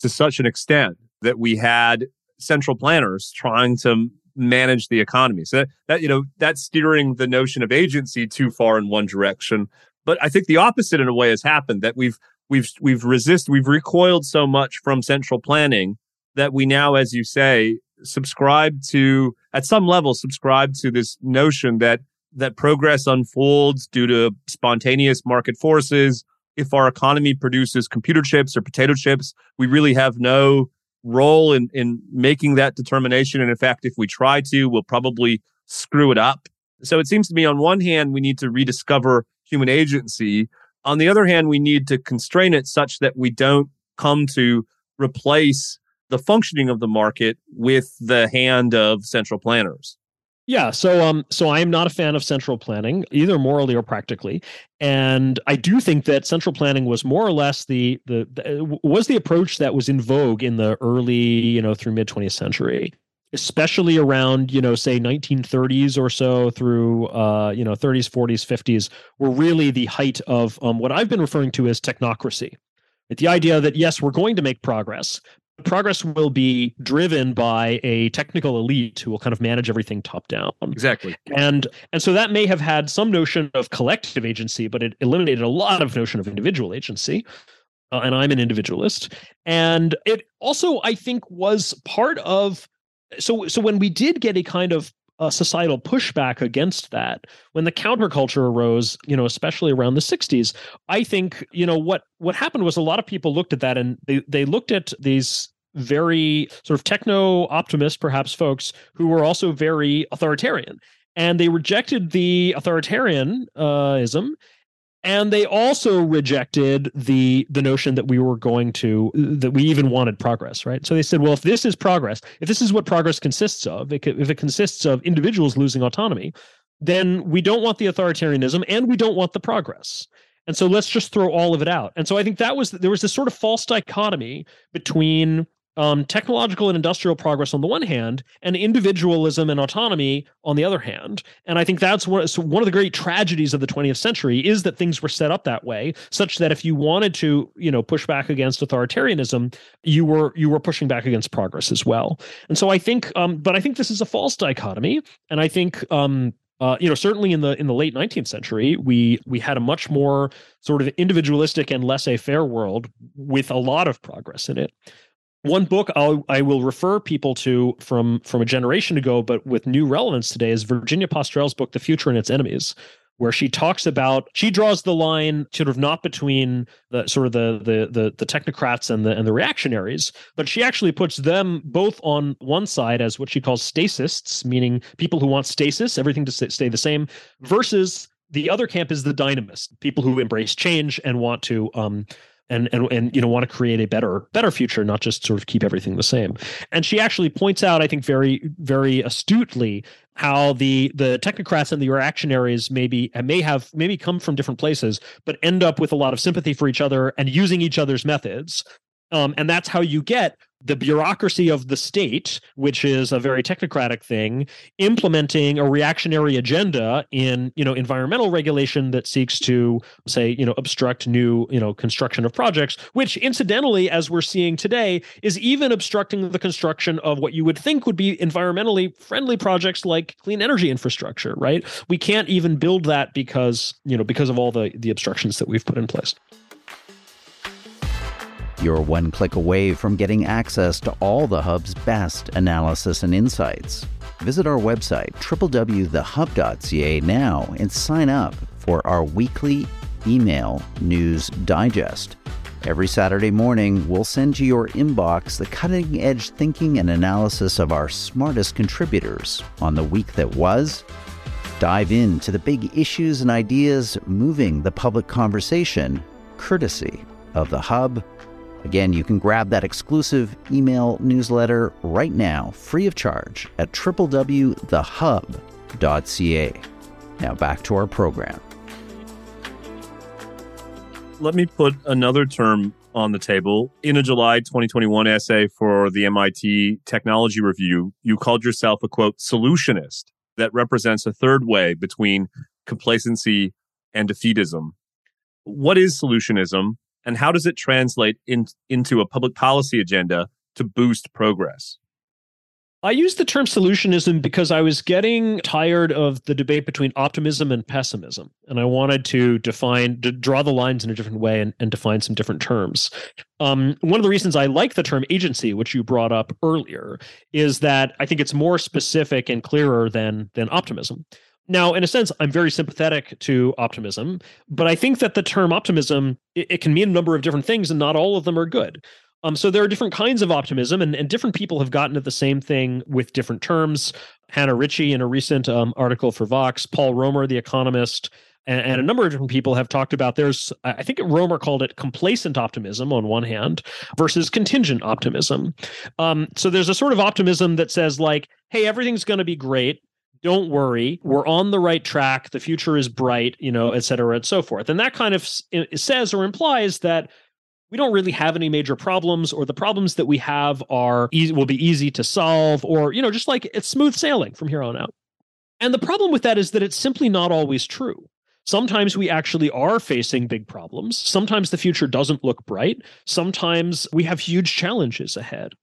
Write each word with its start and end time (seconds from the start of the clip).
to 0.00 0.08
such 0.08 0.40
an 0.40 0.46
extent 0.46 0.98
that 1.24 1.38
we 1.38 1.56
had 1.56 2.06
central 2.38 2.76
planners 2.76 3.32
trying 3.34 3.76
to 3.78 4.08
manage 4.36 4.88
the 4.88 5.00
economy. 5.00 5.44
So 5.44 5.58
that, 5.58 5.68
that, 5.88 6.02
you 6.02 6.08
know, 6.08 6.24
that's 6.38 6.62
steering 6.62 7.14
the 7.16 7.26
notion 7.26 7.62
of 7.62 7.72
agency 7.72 8.26
too 8.26 8.50
far 8.50 8.78
in 8.78 8.88
one 8.88 9.06
direction. 9.06 9.68
But 10.04 10.18
I 10.22 10.28
think 10.28 10.46
the 10.46 10.56
opposite 10.56 11.00
in 11.00 11.08
a 11.08 11.14
way 11.14 11.30
has 11.30 11.42
happened 11.42 11.82
that 11.82 11.96
we've 11.96 12.18
we've 12.50 12.68
we've 12.80 13.04
resisted 13.04 13.50
we've 13.50 13.66
recoiled 13.66 14.24
so 14.26 14.46
much 14.46 14.80
from 14.82 15.02
central 15.02 15.40
planning 15.40 15.96
that 16.34 16.52
we 16.52 16.66
now, 16.66 16.94
as 16.94 17.12
you 17.12 17.24
say, 17.24 17.78
subscribe 18.02 18.82
to 18.88 19.34
at 19.52 19.64
some 19.64 19.86
level 19.86 20.14
subscribe 20.14 20.74
to 20.74 20.90
this 20.90 21.16
notion 21.22 21.78
that 21.78 22.00
that 22.36 22.56
progress 22.56 23.06
unfolds 23.06 23.86
due 23.86 24.06
to 24.06 24.32
spontaneous 24.48 25.22
market 25.24 25.56
forces. 25.56 26.24
If 26.56 26.74
our 26.74 26.86
economy 26.86 27.34
produces 27.34 27.88
computer 27.88 28.22
chips 28.22 28.56
or 28.56 28.62
potato 28.62 28.94
chips, 28.94 29.34
we 29.58 29.66
really 29.66 29.94
have 29.94 30.18
no 30.18 30.70
role 31.04 31.52
in, 31.52 31.68
in 31.72 32.02
making 32.10 32.56
that 32.56 32.74
determination. 32.74 33.40
And 33.40 33.50
in 33.50 33.56
fact, 33.56 33.84
if 33.84 33.94
we 33.96 34.06
try 34.06 34.40
to, 34.50 34.68
we'll 34.68 34.82
probably 34.82 35.42
screw 35.66 36.10
it 36.10 36.18
up. 36.18 36.48
So 36.82 36.98
it 36.98 37.06
seems 37.06 37.28
to 37.28 37.34
me 37.34 37.44
on 37.44 37.58
one 37.58 37.80
hand, 37.80 38.12
we 38.12 38.20
need 38.20 38.38
to 38.38 38.50
rediscover 38.50 39.26
human 39.44 39.68
agency. 39.68 40.48
On 40.84 40.98
the 40.98 41.08
other 41.08 41.26
hand, 41.26 41.48
we 41.48 41.58
need 41.58 41.86
to 41.88 41.98
constrain 41.98 42.52
it 42.52 42.66
such 42.66 42.98
that 42.98 43.16
we 43.16 43.30
don't 43.30 43.68
come 43.96 44.26
to 44.34 44.66
replace 44.98 45.78
the 46.10 46.18
functioning 46.18 46.68
of 46.68 46.80
the 46.80 46.88
market 46.88 47.38
with 47.54 47.94
the 48.00 48.28
hand 48.28 48.74
of 48.74 49.04
central 49.04 49.38
planners. 49.38 49.96
Yeah, 50.46 50.70
so 50.72 51.02
um 51.02 51.24
so 51.30 51.48
I 51.48 51.60
am 51.60 51.70
not 51.70 51.86
a 51.86 51.90
fan 51.90 52.14
of 52.14 52.22
central 52.22 52.58
planning 52.58 53.04
either 53.10 53.38
morally 53.38 53.74
or 53.74 53.82
practically. 53.82 54.42
And 54.78 55.40
I 55.46 55.56
do 55.56 55.80
think 55.80 56.04
that 56.04 56.26
central 56.26 56.52
planning 56.52 56.84
was 56.84 57.04
more 57.04 57.26
or 57.26 57.32
less 57.32 57.64
the 57.64 57.98
the, 58.06 58.28
the 58.34 58.78
was 58.82 59.06
the 59.06 59.16
approach 59.16 59.56
that 59.58 59.74
was 59.74 59.88
in 59.88 60.00
vogue 60.00 60.42
in 60.42 60.56
the 60.56 60.76
early, 60.82 61.14
you 61.14 61.62
know, 61.62 61.74
through 61.74 61.92
mid 61.92 62.08
20th 62.08 62.32
century 62.32 62.92
especially 63.32 63.98
around 63.98 64.52
you 64.52 64.60
know 64.60 64.76
say 64.76 65.00
1930s 65.00 65.98
or 65.98 66.08
so 66.08 66.50
through 66.50 67.08
uh, 67.08 67.50
you 67.50 67.64
know 67.64 67.72
30s 67.72 68.08
40s 68.08 68.46
50s 68.46 68.88
were 69.18 69.30
really 69.30 69.72
the 69.72 69.86
height 69.86 70.20
of 70.28 70.56
um, 70.62 70.78
what 70.78 70.92
i've 70.92 71.08
been 71.08 71.20
referring 71.20 71.50
to 71.50 71.66
as 71.66 71.80
technocracy 71.80 72.52
the 73.16 73.26
idea 73.26 73.60
that 73.60 73.74
yes 73.74 74.00
we're 74.00 74.12
going 74.12 74.36
to 74.36 74.42
make 74.42 74.62
progress 74.62 75.20
progress 75.62 76.04
will 76.04 76.30
be 76.30 76.74
driven 76.82 77.32
by 77.32 77.80
a 77.84 78.08
technical 78.10 78.58
elite 78.58 78.98
who 78.98 79.10
will 79.10 79.18
kind 79.18 79.32
of 79.32 79.40
manage 79.40 79.70
everything 79.70 80.02
top 80.02 80.26
down. 80.28 80.52
Exactly. 80.62 81.14
And 81.36 81.66
and 81.92 82.02
so 82.02 82.12
that 82.12 82.32
may 82.32 82.46
have 82.46 82.60
had 82.60 82.90
some 82.90 83.10
notion 83.10 83.50
of 83.54 83.70
collective 83.70 84.24
agency 84.24 84.66
but 84.66 84.82
it 84.82 84.94
eliminated 85.00 85.42
a 85.42 85.48
lot 85.48 85.82
of 85.82 85.94
notion 85.94 86.18
of 86.18 86.26
individual 86.26 86.74
agency. 86.74 87.24
Uh, 87.92 88.00
and 88.02 88.14
i'm 88.14 88.32
an 88.32 88.40
individualist. 88.40 89.14
And 89.46 89.94
it 90.06 90.26
also 90.40 90.80
i 90.82 90.94
think 90.94 91.30
was 91.30 91.74
part 91.84 92.18
of 92.18 92.68
so 93.18 93.46
so 93.46 93.60
when 93.60 93.78
we 93.78 93.90
did 93.90 94.20
get 94.20 94.36
a 94.36 94.42
kind 94.42 94.72
of 94.72 94.92
a 95.18 95.30
societal 95.30 95.78
pushback 95.78 96.40
against 96.40 96.90
that. 96.90 97.26
When 97.52 97.64
the 97.64 97.72
counterculture 97.72 98.48
arose 98.48 98.96
you 99.06 99.16
know 99.16 99.24
especially 99.24 99.72
around 99.72 99.94
the 99.94 100.00
60s 100.00 100.54
i 100.88 101.02
think 101.04 101.44
you 101.52 101.66
know 101.66 101.78
what 101.78 102.02
what 102.18 102.34
happened 102.34 102.64
was 102.64 102.76
a 102.76 102.80
lot 102.80 102.98
of 102.98 103.06
people 103.06 103.34
looked 103.34 103.52
at 103.52 103.60
that 103.60 103.78
and 103.78 103.98
they 104.06 104.22
they 104.28 104.44
looked 104.44 104.70
at 104.70 104.92
these 104.98 105.48
very 105.74 106.48
sort 106.64 106.78
of 106.78 106.84
techno 106.84 107.46
optimist 107.48 108.00
perhaps 108.00 108.32
folks 108.32 108.72
who 108.94 109.08
were 109.08 109.24
also 109.24 109.52
very 109.52 110.06
authoritarian. 110.12 110.78
And 111.16 111.38
they 111.38 111.48
rejected 111.48 112.10
the 112.10 112.54
authoritarianism 112.56 114.30
and 115.04 115.32
they 115.32 115.44
also 115.44 116.02
rejected 116.02 116.90
the 116.94 117.46
the 117.50 117.62
notion 117.62 117.94
that 117.94 118.08
we 118.08 118.18
were 118.18 118.36
going 118.36 118.72
to 118.72 119.12
that 119.14 119.52
we 119.52 119.62
even 119.62 119.90
wanted 119.90 120.18
progress 120.18 120.66
right? 120.66 120.84
So 120.84 120.94
they 120.94 121.02
said 121.02 121.20
well 121.20 121.34
if 121.34 121.42
this 121.42 121.64
is 121.64 121.76
progress 121.76 122.20
if 122.40 122.48
this 122.48 122.62
is 122.62 122.72
what 122.72 122.86
progress 122.86 123.20
consists 123.20 123.66
of 123.66 123.92
if 123.92 124.06
it 124.06 124.38
consists 124.38 124.84
of 124.84 125.02
individuals 125.02 125.56
losing 125.56 125.82
autonomy 125.82 126.32
then 126.80 127.28
we 127.28 127.40
don't 127.40 127.62
want 127.62 127.78
the 127.78 127.86
authoritarianism 127.86 128.64
and 128.68 128.88
we 128.88 128.96
don't 128.96 129.14
want 129.14 129.32
the 129.32 129.40
progress. 129.40 130.08
And 130.46 130.56
so 130.56 130.66
let's 130.66 130.88
just 130.88 131.12
throw 131.12 131.30
all 131.30 131.54
of 131.54 131.62
it 131.62 131.68
out. 131.68 131.92
And 131.96 132.08
so 132.08 132.16
i 132.16 132.22
think 132.22 132.38
that 132.38 132.56
was 132.56 132.70
there 132.70 132.90
was 132.90 133.02
this 133.02 133.12
sort 133.12 133.28
of 133.28 133.34
false 133.34 133.64
dichotomy 133.66 134.46
between 134.72 135.46
um, 135.76 136.04
technological 136.04 136.68
and 136.68 136.76
industrial 136.76 137.16
progress 137.16 137.54
on 137.54 137.60
the 137.60 137.66
one 137.66 137.82
hand, 137.82 138.22
and 138.42 138.56
individualism 138.56 139.50
and 139.50 139.58
autonomy 139.58 140.26
on 140.44 140.56
the 140.56 140.64
other 140.64 140.78
hand. 140.78 141.22
And 141.46 141.58
I 141.58 141.64
think 141.64 141.80
that's 141.80 142.06
one, 142.06 142.26
so 142.28 142.42
one 142.42 142.62
of 142.62 142.66
the 142.66 142.72
great 142.72 142.92
tragedies 142.92 143.54
of 143.54 143.60
the 143.60 143.66
20th 143.66 143.96
century 143.96 144.40
is 144.40 144.62
that 144.62 144.76
things 144.76 145.02
were 145.02 145.08
set 145.08 145.30
up 145.30 145.44
that 145.44 145.64
way, 145.64 145.94
such 146.10 146.38
that 146.38 146.52
if 146.52 146.64
you 146.64 146.74
wanted 146.74 147.14
to, 147.14 147.50
you 147.56 147.70
know, 147.70 147.82
push 147.82 148.06
back 148.06 148.28
against 148.28 148.60
authoritarianism, 148.60 149.54
you 149.82 150.04
were 150.04 150.32
you 150.36 150.48
were 150.48 150.60
pushing 150.60 150.88
back 150.88 151.06
against 151.06 151.30
progress 151.30 151.72
as 151.72 151.84
well. 151.84 152.20
And 152.48 152.56
so 152.56 152.70
I 152.70 152.78
think, 152.78 153.12
um, 153.16 153.36
but 153.36 153.56
I 153.56 153.60
think 153.60 153.76
this 153.76 153.90
is 153.90 154.00
a 154.00 154.06
false 154.06 154.36
dichotomy, 154.36 155.00
and 155.30 155.40
I 155.40 155.48
think. 155.48 155.90
Um, 155.92 156.34
uh, 156.60 156.76
you 156.80 156.88
know, 156.88 156.94
certainly 156.94 157.32
in 157.32 157.40
the 157.40 157.58
in 157.60 157.66
the 157.66 157.74
late 157.74 157.94
19th 157.94 158.28
century, 158.28 158.76
we 158.76 159.18
we 159.26 159.40
had 159.40 159.56
a 159.56 159.60
much 159.60 159.90
more 159.90 160.30
sort 160.60 160.80
of 160.80 160.88
individualistic 160.96 161.70
and 161.70 161.82
laissez-faire 161.82 162.44
world 162.44 162.88
with 163.16 163.50
a 163.50 163.56
lot 163.56 163.88
of 163.88 164.00
progress 164.02 164.48
in 164.48 164.56
it 164.56 164.72
one 165.44 165.66
book 165.66 165.90
I'll, 165.94 166.24
I 166.28 166.42
will 166.42 166.62
refer 166.62 166.98
people 166.98 167.34
to 167.36 167.76
from 167.78 168.20
from 168.20 168.40
a 168.40 168.46
generation 168.46 168.96
ago, 168.96 169.22
but 169.22 169.46
with 169.46 169.66
new 169.66 169.86
relevance 169.86 170.30
today, 170.30 170.50
is 170.50 170.62
Virginia 170.62 171.06
Postrel's 171.06 171.54
book, 171.54 171.72
"The 171.72 171.78
Future 171.78 172.08
and 172.08 172.18
Its 172.18 172.30
Enemies," 172.30 172.74
where 173.18 173.30
she 173.30 173.48
talks 173.48 173.86
about 173.86 174.28
she 174.32 174.50
draws 174.50 174.82
the 174.82 174.94
line 174.94 175.46
sort 175.52 175.68
of 175.68 175.76
not 175.76 176.02
between 176.02 176.66
the 176.90 177.06
sort 177.06 177.26
of 177.26 177.32
the 177.32 177.60
the 177.62 177.88
the, 177.90 178.14
the 178.16 178.26
technocrats 178.26 178.90
and 178.90 179.04
the 179.04 179.16
and 179.16 179.26
the 179.26 179.32
reactionaries, 179.32 180.12
but 180.34 180.48
she 180.48 180.62
actually 180.62 180.92
puts 180.92 181.16
them 181.16 181.60
both 181.64 182.00
on 182.02 182.36
one 182.40 182.66
side 182.66 183.00
as 183.02 183.18
what 183.18 183.30
she 183.30 183.40
calls 183.40 183.62
stasists, 183.62 184.44
meaning 184.44 184.82
people 184.96 185.20
who 185.20 185.26
want 185.26 185.46
stasis, 185.46 185.98
everything 185.98 186.24
to 186.24 186.32
stay 186.32 186.68
the 186.68 186.78
same, 186.78 187.06
versus 187.42 188.08
the 188.30 188.48
other 188.48 188.66
camp 188.66 188.90
is 188.90 189.02
the 189.02 189.12
dynamist, 189.12 189.78
people 189.80 190.02
who 190.02 190.18
embrace 190.18 190.54
change 190.54 190.98
and 191.04 191.20
want 191.20 191.42
to 191.42 191.70
um, 191.74 192.06
and 192.50 192.68
and 192.72 192.90
and 192.92 193.14
you 193.14 193.22
know 193.22 193.28
want 193.28 193.48
to 193.48 193.54
create 193.54 193.80
a 193.80 193.86
better 193.86 194.26
better 194.32 194.50
future 194.50 194.84
not 194.84 195.00
just 195.00 195.24
sort 195.24 195.38
of 195.38 195.46
keep 195.46 195.64
everything 195.64 195.96
the 195.96 196.02
same. 196.02 196.36
And 196.72 196.84
she 196.84 197.00
actually 197.00 197.30
points 197.30 197.62
out 197.62 197.82
i 197.82 197.86
think 197.86 198.04
very 198.04 198.40
very 198.58 199.02
astutely 199.02 199.84
how 200.16 200.52
the 200.54 200.92
the 200.94 201.18
technocrats 201.22 201.72
and 201.72 201.82
the 201.82 201.88
reactionaries 201.90 202.70
maybe 202.70 203.10
may 203.24 203.40
have 203.40 203.70
maybe 203.74 203.96
come 203.96 204.20
from 204.20 204.34
different 204.34 204.58
places 204.60 205.00
but 205.24 205.38
end 205.42 205.62
up 205.62 205.80
with 205.80 205.92
a 205.92 205.96
lot 205.96 206.12
of 206.12 206.20
sympathy 206.20 206.54
for 206.54 206.68
each 206.68 206.80
other 206.80 207.12
and 207.18 207.28
using 207.28 207.60
each 207.60 207.78
other's 207.78 208.04
methods. 208.04 208.64
Um, 209.12 209.34
and 209.36 209.48
that's 209.48 209.68
how 209.68 209.80
you 209.80 210.02
get 210.02 210.36
the 210.64 210.76
bureaucracy 210.76 211.48
of 211.50 211.68
the 211.68 211.76
state, 211.76 212.40
which 212.56 212.84
is 212.84 213.12
a 213.12 213.18
very 213.18 213.42
technocratic 213.42 214.02
thing, 214.02 214.46
implementing 214.78 215.58
a 215.58 215.68
reactionary 215.68 216.36
agenda 216.36 217.06
in 217.10 217.52
you 217.54 217.64
know 217.64 217.74
environmental 217.74 218.30
regulation 218.30 218.90
that 218.90 219.06
seeks 219.06 219.38
to 219.38 219.80
say 220.06 220.30
you 220.38 220.46
know 220.46 220.54
obstruct 220.56 221.06
new 221.06 221.46
you 221.50 221.60
know 221.60 221.74
construction 221.74 222.24
of 222.24 222.32
projects, 222.32 222.76
which 222.94 223.16
incidentally, 223.18 223.90
as 223.90 224.10
we're 224.10 224.22
seeing 224.22 224.56
today, 224.56 225.02
is 225.22 225.38
even 225.38 225.70
obstructing 225.70 226.30
the 226.30 226.38
construction 226.38 226.98
of 227.00 227.18
what 227.18 227.34
you 227.34 227.44
would 227.44 227.58
think 227.58 227.86
would 227.86 227.96
be 227.96 228.16
environmentally 228.16 228.96
friendly 228.96 229.36
projects 229.36 229.84
like 229.84 230.16
clean 230.18 230.40
energy 230.40 230.70
infrastructure. 230.70 231.34
Right? 231.36 231.64
We 231.88 231.98
can't 231.98 232.28
even 232.28 232.56
build 232.56 232.84
that 232.84 233.12
because 233.14 233.74
you 233.84 233.96
know 233.96 234.04
because 234.04 234.30
of 234.30 234.38
all 234.38 234.50
the 234.50 234.72
the 234.74 234.90
obstructions 234.90 235.38
that 235.38 235.48
we've 235.48 235.64
put 235.64 235.76
in 235.76 235.86
place. 235.86 236.14
You're 238.64 238.80
one 238.80 239.10
click 239.10 239.34
away 239.34 239.74
from 239.74 239.94
getting 239.94 240.24
access 240.24 240.80
to 240.80 240.96
all 241.00 241.26
the 241.26 241.42
Hub's 241.42 241.74
best 241.74 242.30
analysis 242.30 243.02
and 243.02 243.14
insights. 243.14 243.84
Visit 244.20 244.46
our 244.46 244.56
website, 244.56 245.12
www.thehub.ca, 245.16 247.00
now 247.00 247.54
and 247.58 247.70
sign 247.70 248.08
up 248.08 248.34
for 248.56 248.80
our 248.86 249.04
weekly 249.04 249.66
email 250.06 250.62
news 250.80 251.28
digest. 251.28 252.16
Every 252.66 252.86
Saturday 252.86 253.30
morning, 253.30 253.86
we'll 253.86 254.02
send 254.02 254.38
you 254.38 254.46
your 254.46 254.68
inbox 254.68 255.36
the 255.36 255.44
cutting 255.44 256.00
edge 256.00 256.30
thinking 256.30 256.78
and 256.78 256.88
analysis 256.88 257.58
of 257.58 257.70
our 257.70 257.90
smartest 257.90 258.54
contributors 258.54 259.42
on 259.60 259.74
the 259.74 259.84
week 259.84 260.14
that 260.14 260.36
was. 260.36 260.84
Dive 261.60 261.92
into 261.92 262.32
the 262.32 262.38
big 262.38 262.74
issues 262.74 263.20
and 263.20 263.30
ideas 263.30 263.98
moving 264.06 264.62
the 264.62 264.72
public 264.72 265.06
conversation, 265.06 266.02
courtesy 266.38 267.04
of 267.34 267.50
the 267.50 267.60
Hub 267.60 268.02
Again, 268.64 268.92
you 268.92 269.04
can 269.04 269.18
grab 269.18 269.50
that 269.50 269.62
exclusive 269.62 270.34
email 270.50 270.96
newsletter 271.00 271.72
right 271.82 272.12
now, 272.12 272.50
free 272.52 272.86
of 272.86 272.94
charge, 272.94 273.46
at 273.58 273.72
www.thehub.ca. 273.72 274.20
Now 277.20 277.34
back 277.34 277.62
to 277.62 277.74
our 277.76 277.86
program. 277.86 278.40
Let 281.20 281.34
me 281.34 281.46
put 281.46 281.74
another 281.86 282.26
term 282.26 282.74
on 282.94 283.12
the 283.12 283.18
table. 283.18 283.72
In 283.82 283.96
a 283.96 284.02
July 284.02 284.40
2021 284.40 285.06
essay 285.06 285.48
for 285.48 285.90
the 285.90 286.04
MIT 286.06 286.80
Technology 286.84 287.40
Review, 287.40 287.92
you 288.02 288.16
called 288.16 288.44
yourself 288.44 288.82
a 288.82 288.88
quote, 288.88 289.18
solutionist 289.18 290.04
that 290.36 290.52
represents 290.52 291.06
a 291.06 291.12
third 291.12 291.44
way 291.44 291.74
between 291.74 292.28
complacency 292.66 293.52
and 293.92 294.08
defeatism. 294.08 294.70
What 295.44 295.76
is 295.78 296.00
solutionism? 296.00 296.76
And 297.04 297.16
how 297.16 297.32
does 297.32 297.46
it 297.46 297.56
translate 297.56 298.16
in, 298.26 298.46
into 298.68 299.00
a 299.00 299.06
public 299.06 299.34
policy 299.34 299.80
agenda 299.80 300.28
to 300.56 300.64
boost 300.64 301.12
progress? 301.12 301.78
I 302.84 302.90
use 302.90 303.14
the 303.14 303.24
term 303.24 303.46
solutionism 303.46 304.20
because 304.20 304.50
I 304.50 304.60
was 304.60 304.82
getting 304.82 305.38
tired 305.38 305.90
of 305.90 306.22
the 306.24 306.34
debate 306.34 306.66
between 306.66 306.92
optimism 306.96 307.50
and 307.50 307.66
pessimism. 307.66 308.30
And 308.46 308.60
I 308.60 308.66
wanted 308.66 309.06
to 309.06 309.38
define, 309.38 310.02
to 310.02 310.12
draw 310.12 310.42
the 310.42 310.52
lines 310.52 310.84
in 310.84 310.90
a 310.90 310.94
different 310.94 311.18
way 311.18 311.40
and, 311.40 311.54
and 311.58 311.70
define 311.70 312.02
some 312.02 312.14
different 312.14 312.42
terms. 312.42 312.90
Um, 313.40 313.78
one 313.80 313.98
of 313.98 314.02
the 314.02 314.10
reasons 314.10 314.36
I 314.36 314.44
like 314.46 314.74
the 314.74 314.82
term 314.82 315.02
agency, 315.08 315.54
which 315.54 315.74
you 315.74 315.82
brought 315.82 316.12
up 316.12 316.36
earlier, 316.42 316.98
is 317.32 317.60
that 317.60 317.94
I 318.00 318.04
think 318.04 318.20
it's 318.20 318.34
more 318.34 318.58
specific 318.58 319.30
and 319.30 319.42
clearer 319.42 319.88
than, 319.88 320.28
than 320.34 320.50
optimism. 320.52 321.06
Now, 321.46 321.74
in 321.74 321.84
a 321.84 321.86
sense, 321.86 322.10
I'm 322.20 322.30
very 322.30 322.50
sympathetic 322.50 323.18
to 323.20 323.54
optimism, 323.58 324.20
but 324.48 324.66
I 324.66 324.74
think 324.74 324.98
that 325.00 325.14
the 325.14 325.22
term 325.22 325.52
optimism 325.52 326.18
it, 326.34 326.46
it, 326.50 326.60
can 326.60 326.72
mean 326.72 326.88
a 326.88 326.92
number 326.92 327.14
of 327.14 327.22
different 327.22 327.44
things, 327.44 327.70
and 327.70 327.78
not 327.78 327.96
all 327.96 328.16
of 328.16 328.24
them 328.24 328.38
are 328.38 328.46
good. 328.46 328.84
Um, 329.24 329.36
so 329.36 329.50
there 329.50 329.62
are 329.62 329.68
different 329.68 329.94
kinds 329.94 330.22
of 330.22 330.30
optimism, 330.30 330.80
and, 330.82 330.94
and 330.94 331.08
different 331.08 331.34
people 331.34 331.58
have 331.58 331.70
gotten 331.70 331.96
at 331.96 332.04
the 332.04 332.10
same 332.10 332.40
thing 332.40 332.82
with 332.86 333.12
different 333.12 333.42
terms. 333.42 333.92
Hannah 334.30 334.54
Ritchie, 334.54 334.92
in 334.92 335.00
a 335.00 335.06
recent 335.06 335.48
um, 335.48 335.72
article 335.76 336.12
for 336.12 336.26
Vox, 336.26 336.66
Paul 336.66 336.94
Romer, 336.94 337.26
the 337.26 337.38
economist, 337.38 338.10
and, 338.46 338.60
and, 338.60 338.80
a 338.80 338.84
number 338.84 339.04
of 339.04 339.10
different 339.10 339.30
people 339.30 339.54
have 339.54 339.68
talked 339.68 339.94
about. 339.94 340.16
There's, 340.16 340.52
I 340.64 340.82
think 340.82 340.98
Romer 341.02 341.38
called 341.38 341.62
it 341.62 341.76
complacent 341.76 342.36
optimism 342.36 342.92
on 342.92 343.06
one 343.06 343.22
hand 343.22 343.62
versus 343.96 344.28
contingent 344.28 344.82
optimism. 344.82 345.54
Um, 345.98 346.28
so 346.36 346.50
there's 346.50 346.68
a 346.68 346.74
sort 346.74 346.92
of 346.92 347.00
optimism 347.00 347.56
that 347.56 347.70
says 347.70 347.98
like, 347.98 348.28
"Hey, 348.50 348.66
everything's 348.66 349.04
going 349.04 349.18
to 349.18 349.24
be 349.24 349.36
great." 349.36 349.80
Don't 350.24 350.48
worry 350.50 350.98
we're 351.04 351.26
on 351.26 351.50
the 351.50 351.60
right 351.60 351.84
track 351.84 352.30
the 352.30 352.40
future 352.40 352.76
is 352.76 352.88
bright 352.88 353.36
you 353.38 353.52
know 353.52 353.70
et 353.70 353.84
cetera 353.84 354.16
and 354.16 354.24
so 354.24 354.42
forth 354.42 354.68
and 354.68 354.80
that 354.80 354.94
kind 354.94 355.14
of 355.14 355.28
says 355.74 356.12
or 356.12 356.24
implies 356.24 356.80
that 356.80 357.10
we 357.70 357.76
don't 357.76 357.92
really 357.92 358.10
have 358.12 358.34
any 358.34 358.48
major 358.48 358.74
problems 358.74 359.32
or 359.32 359.44
the 359.44 359.54
problems 359.54 359.96
that 359.96 360.06
we 360.06 360.18
have 360.18 360.62
are 360.70 361.08
easy 361.12 361.32
will 361.32 361.46
be 361.46 361.64
easy 361.64 361.90
to 361.90 362.02
solve 362.02 362.64
or 362.64 362.92
you 362.92 363.02
know 363.02 363.10
just 363.10 363.28
like 363.28 363.48
it's 363.54 363.68
smooth 363.68 363.94
sailing 363.94 364.34
from 364.34 364.48
here 364.48 364.62
on 364.62 364.76
out 364.76 364.92
and 365.60 365.72
the 365.72 365.78
problem 365.78 366.10
with 366.10 366.22
that 366.22 366.38
is 366.38 366.50
that 366.52 366.62
it's 366.62 366.76
simply 366.76 367.08
not 367.08 367.30
always 367.30 367.66
true 367.66 368.08
Sometimes 368.46 368.94
we 368.94 369.08
actually 369.08 369.50
are 369.52 369.80
facing 369.80 370.26
big 370.26 370.46
problems. 370.46 370.98
Sometimes 370.98 371.50
the 371.50 371.56
future 371.56 371.86
doesn't 371.86 372.22
look 372.22 372.44
bright. 372.44 372.82
Sometimes 373.06 373.88
we 373.90 374.04
have 374.04 374.20
huge 374.20 374.54
challenges 374.54 375.16
ahead 375.16 375.54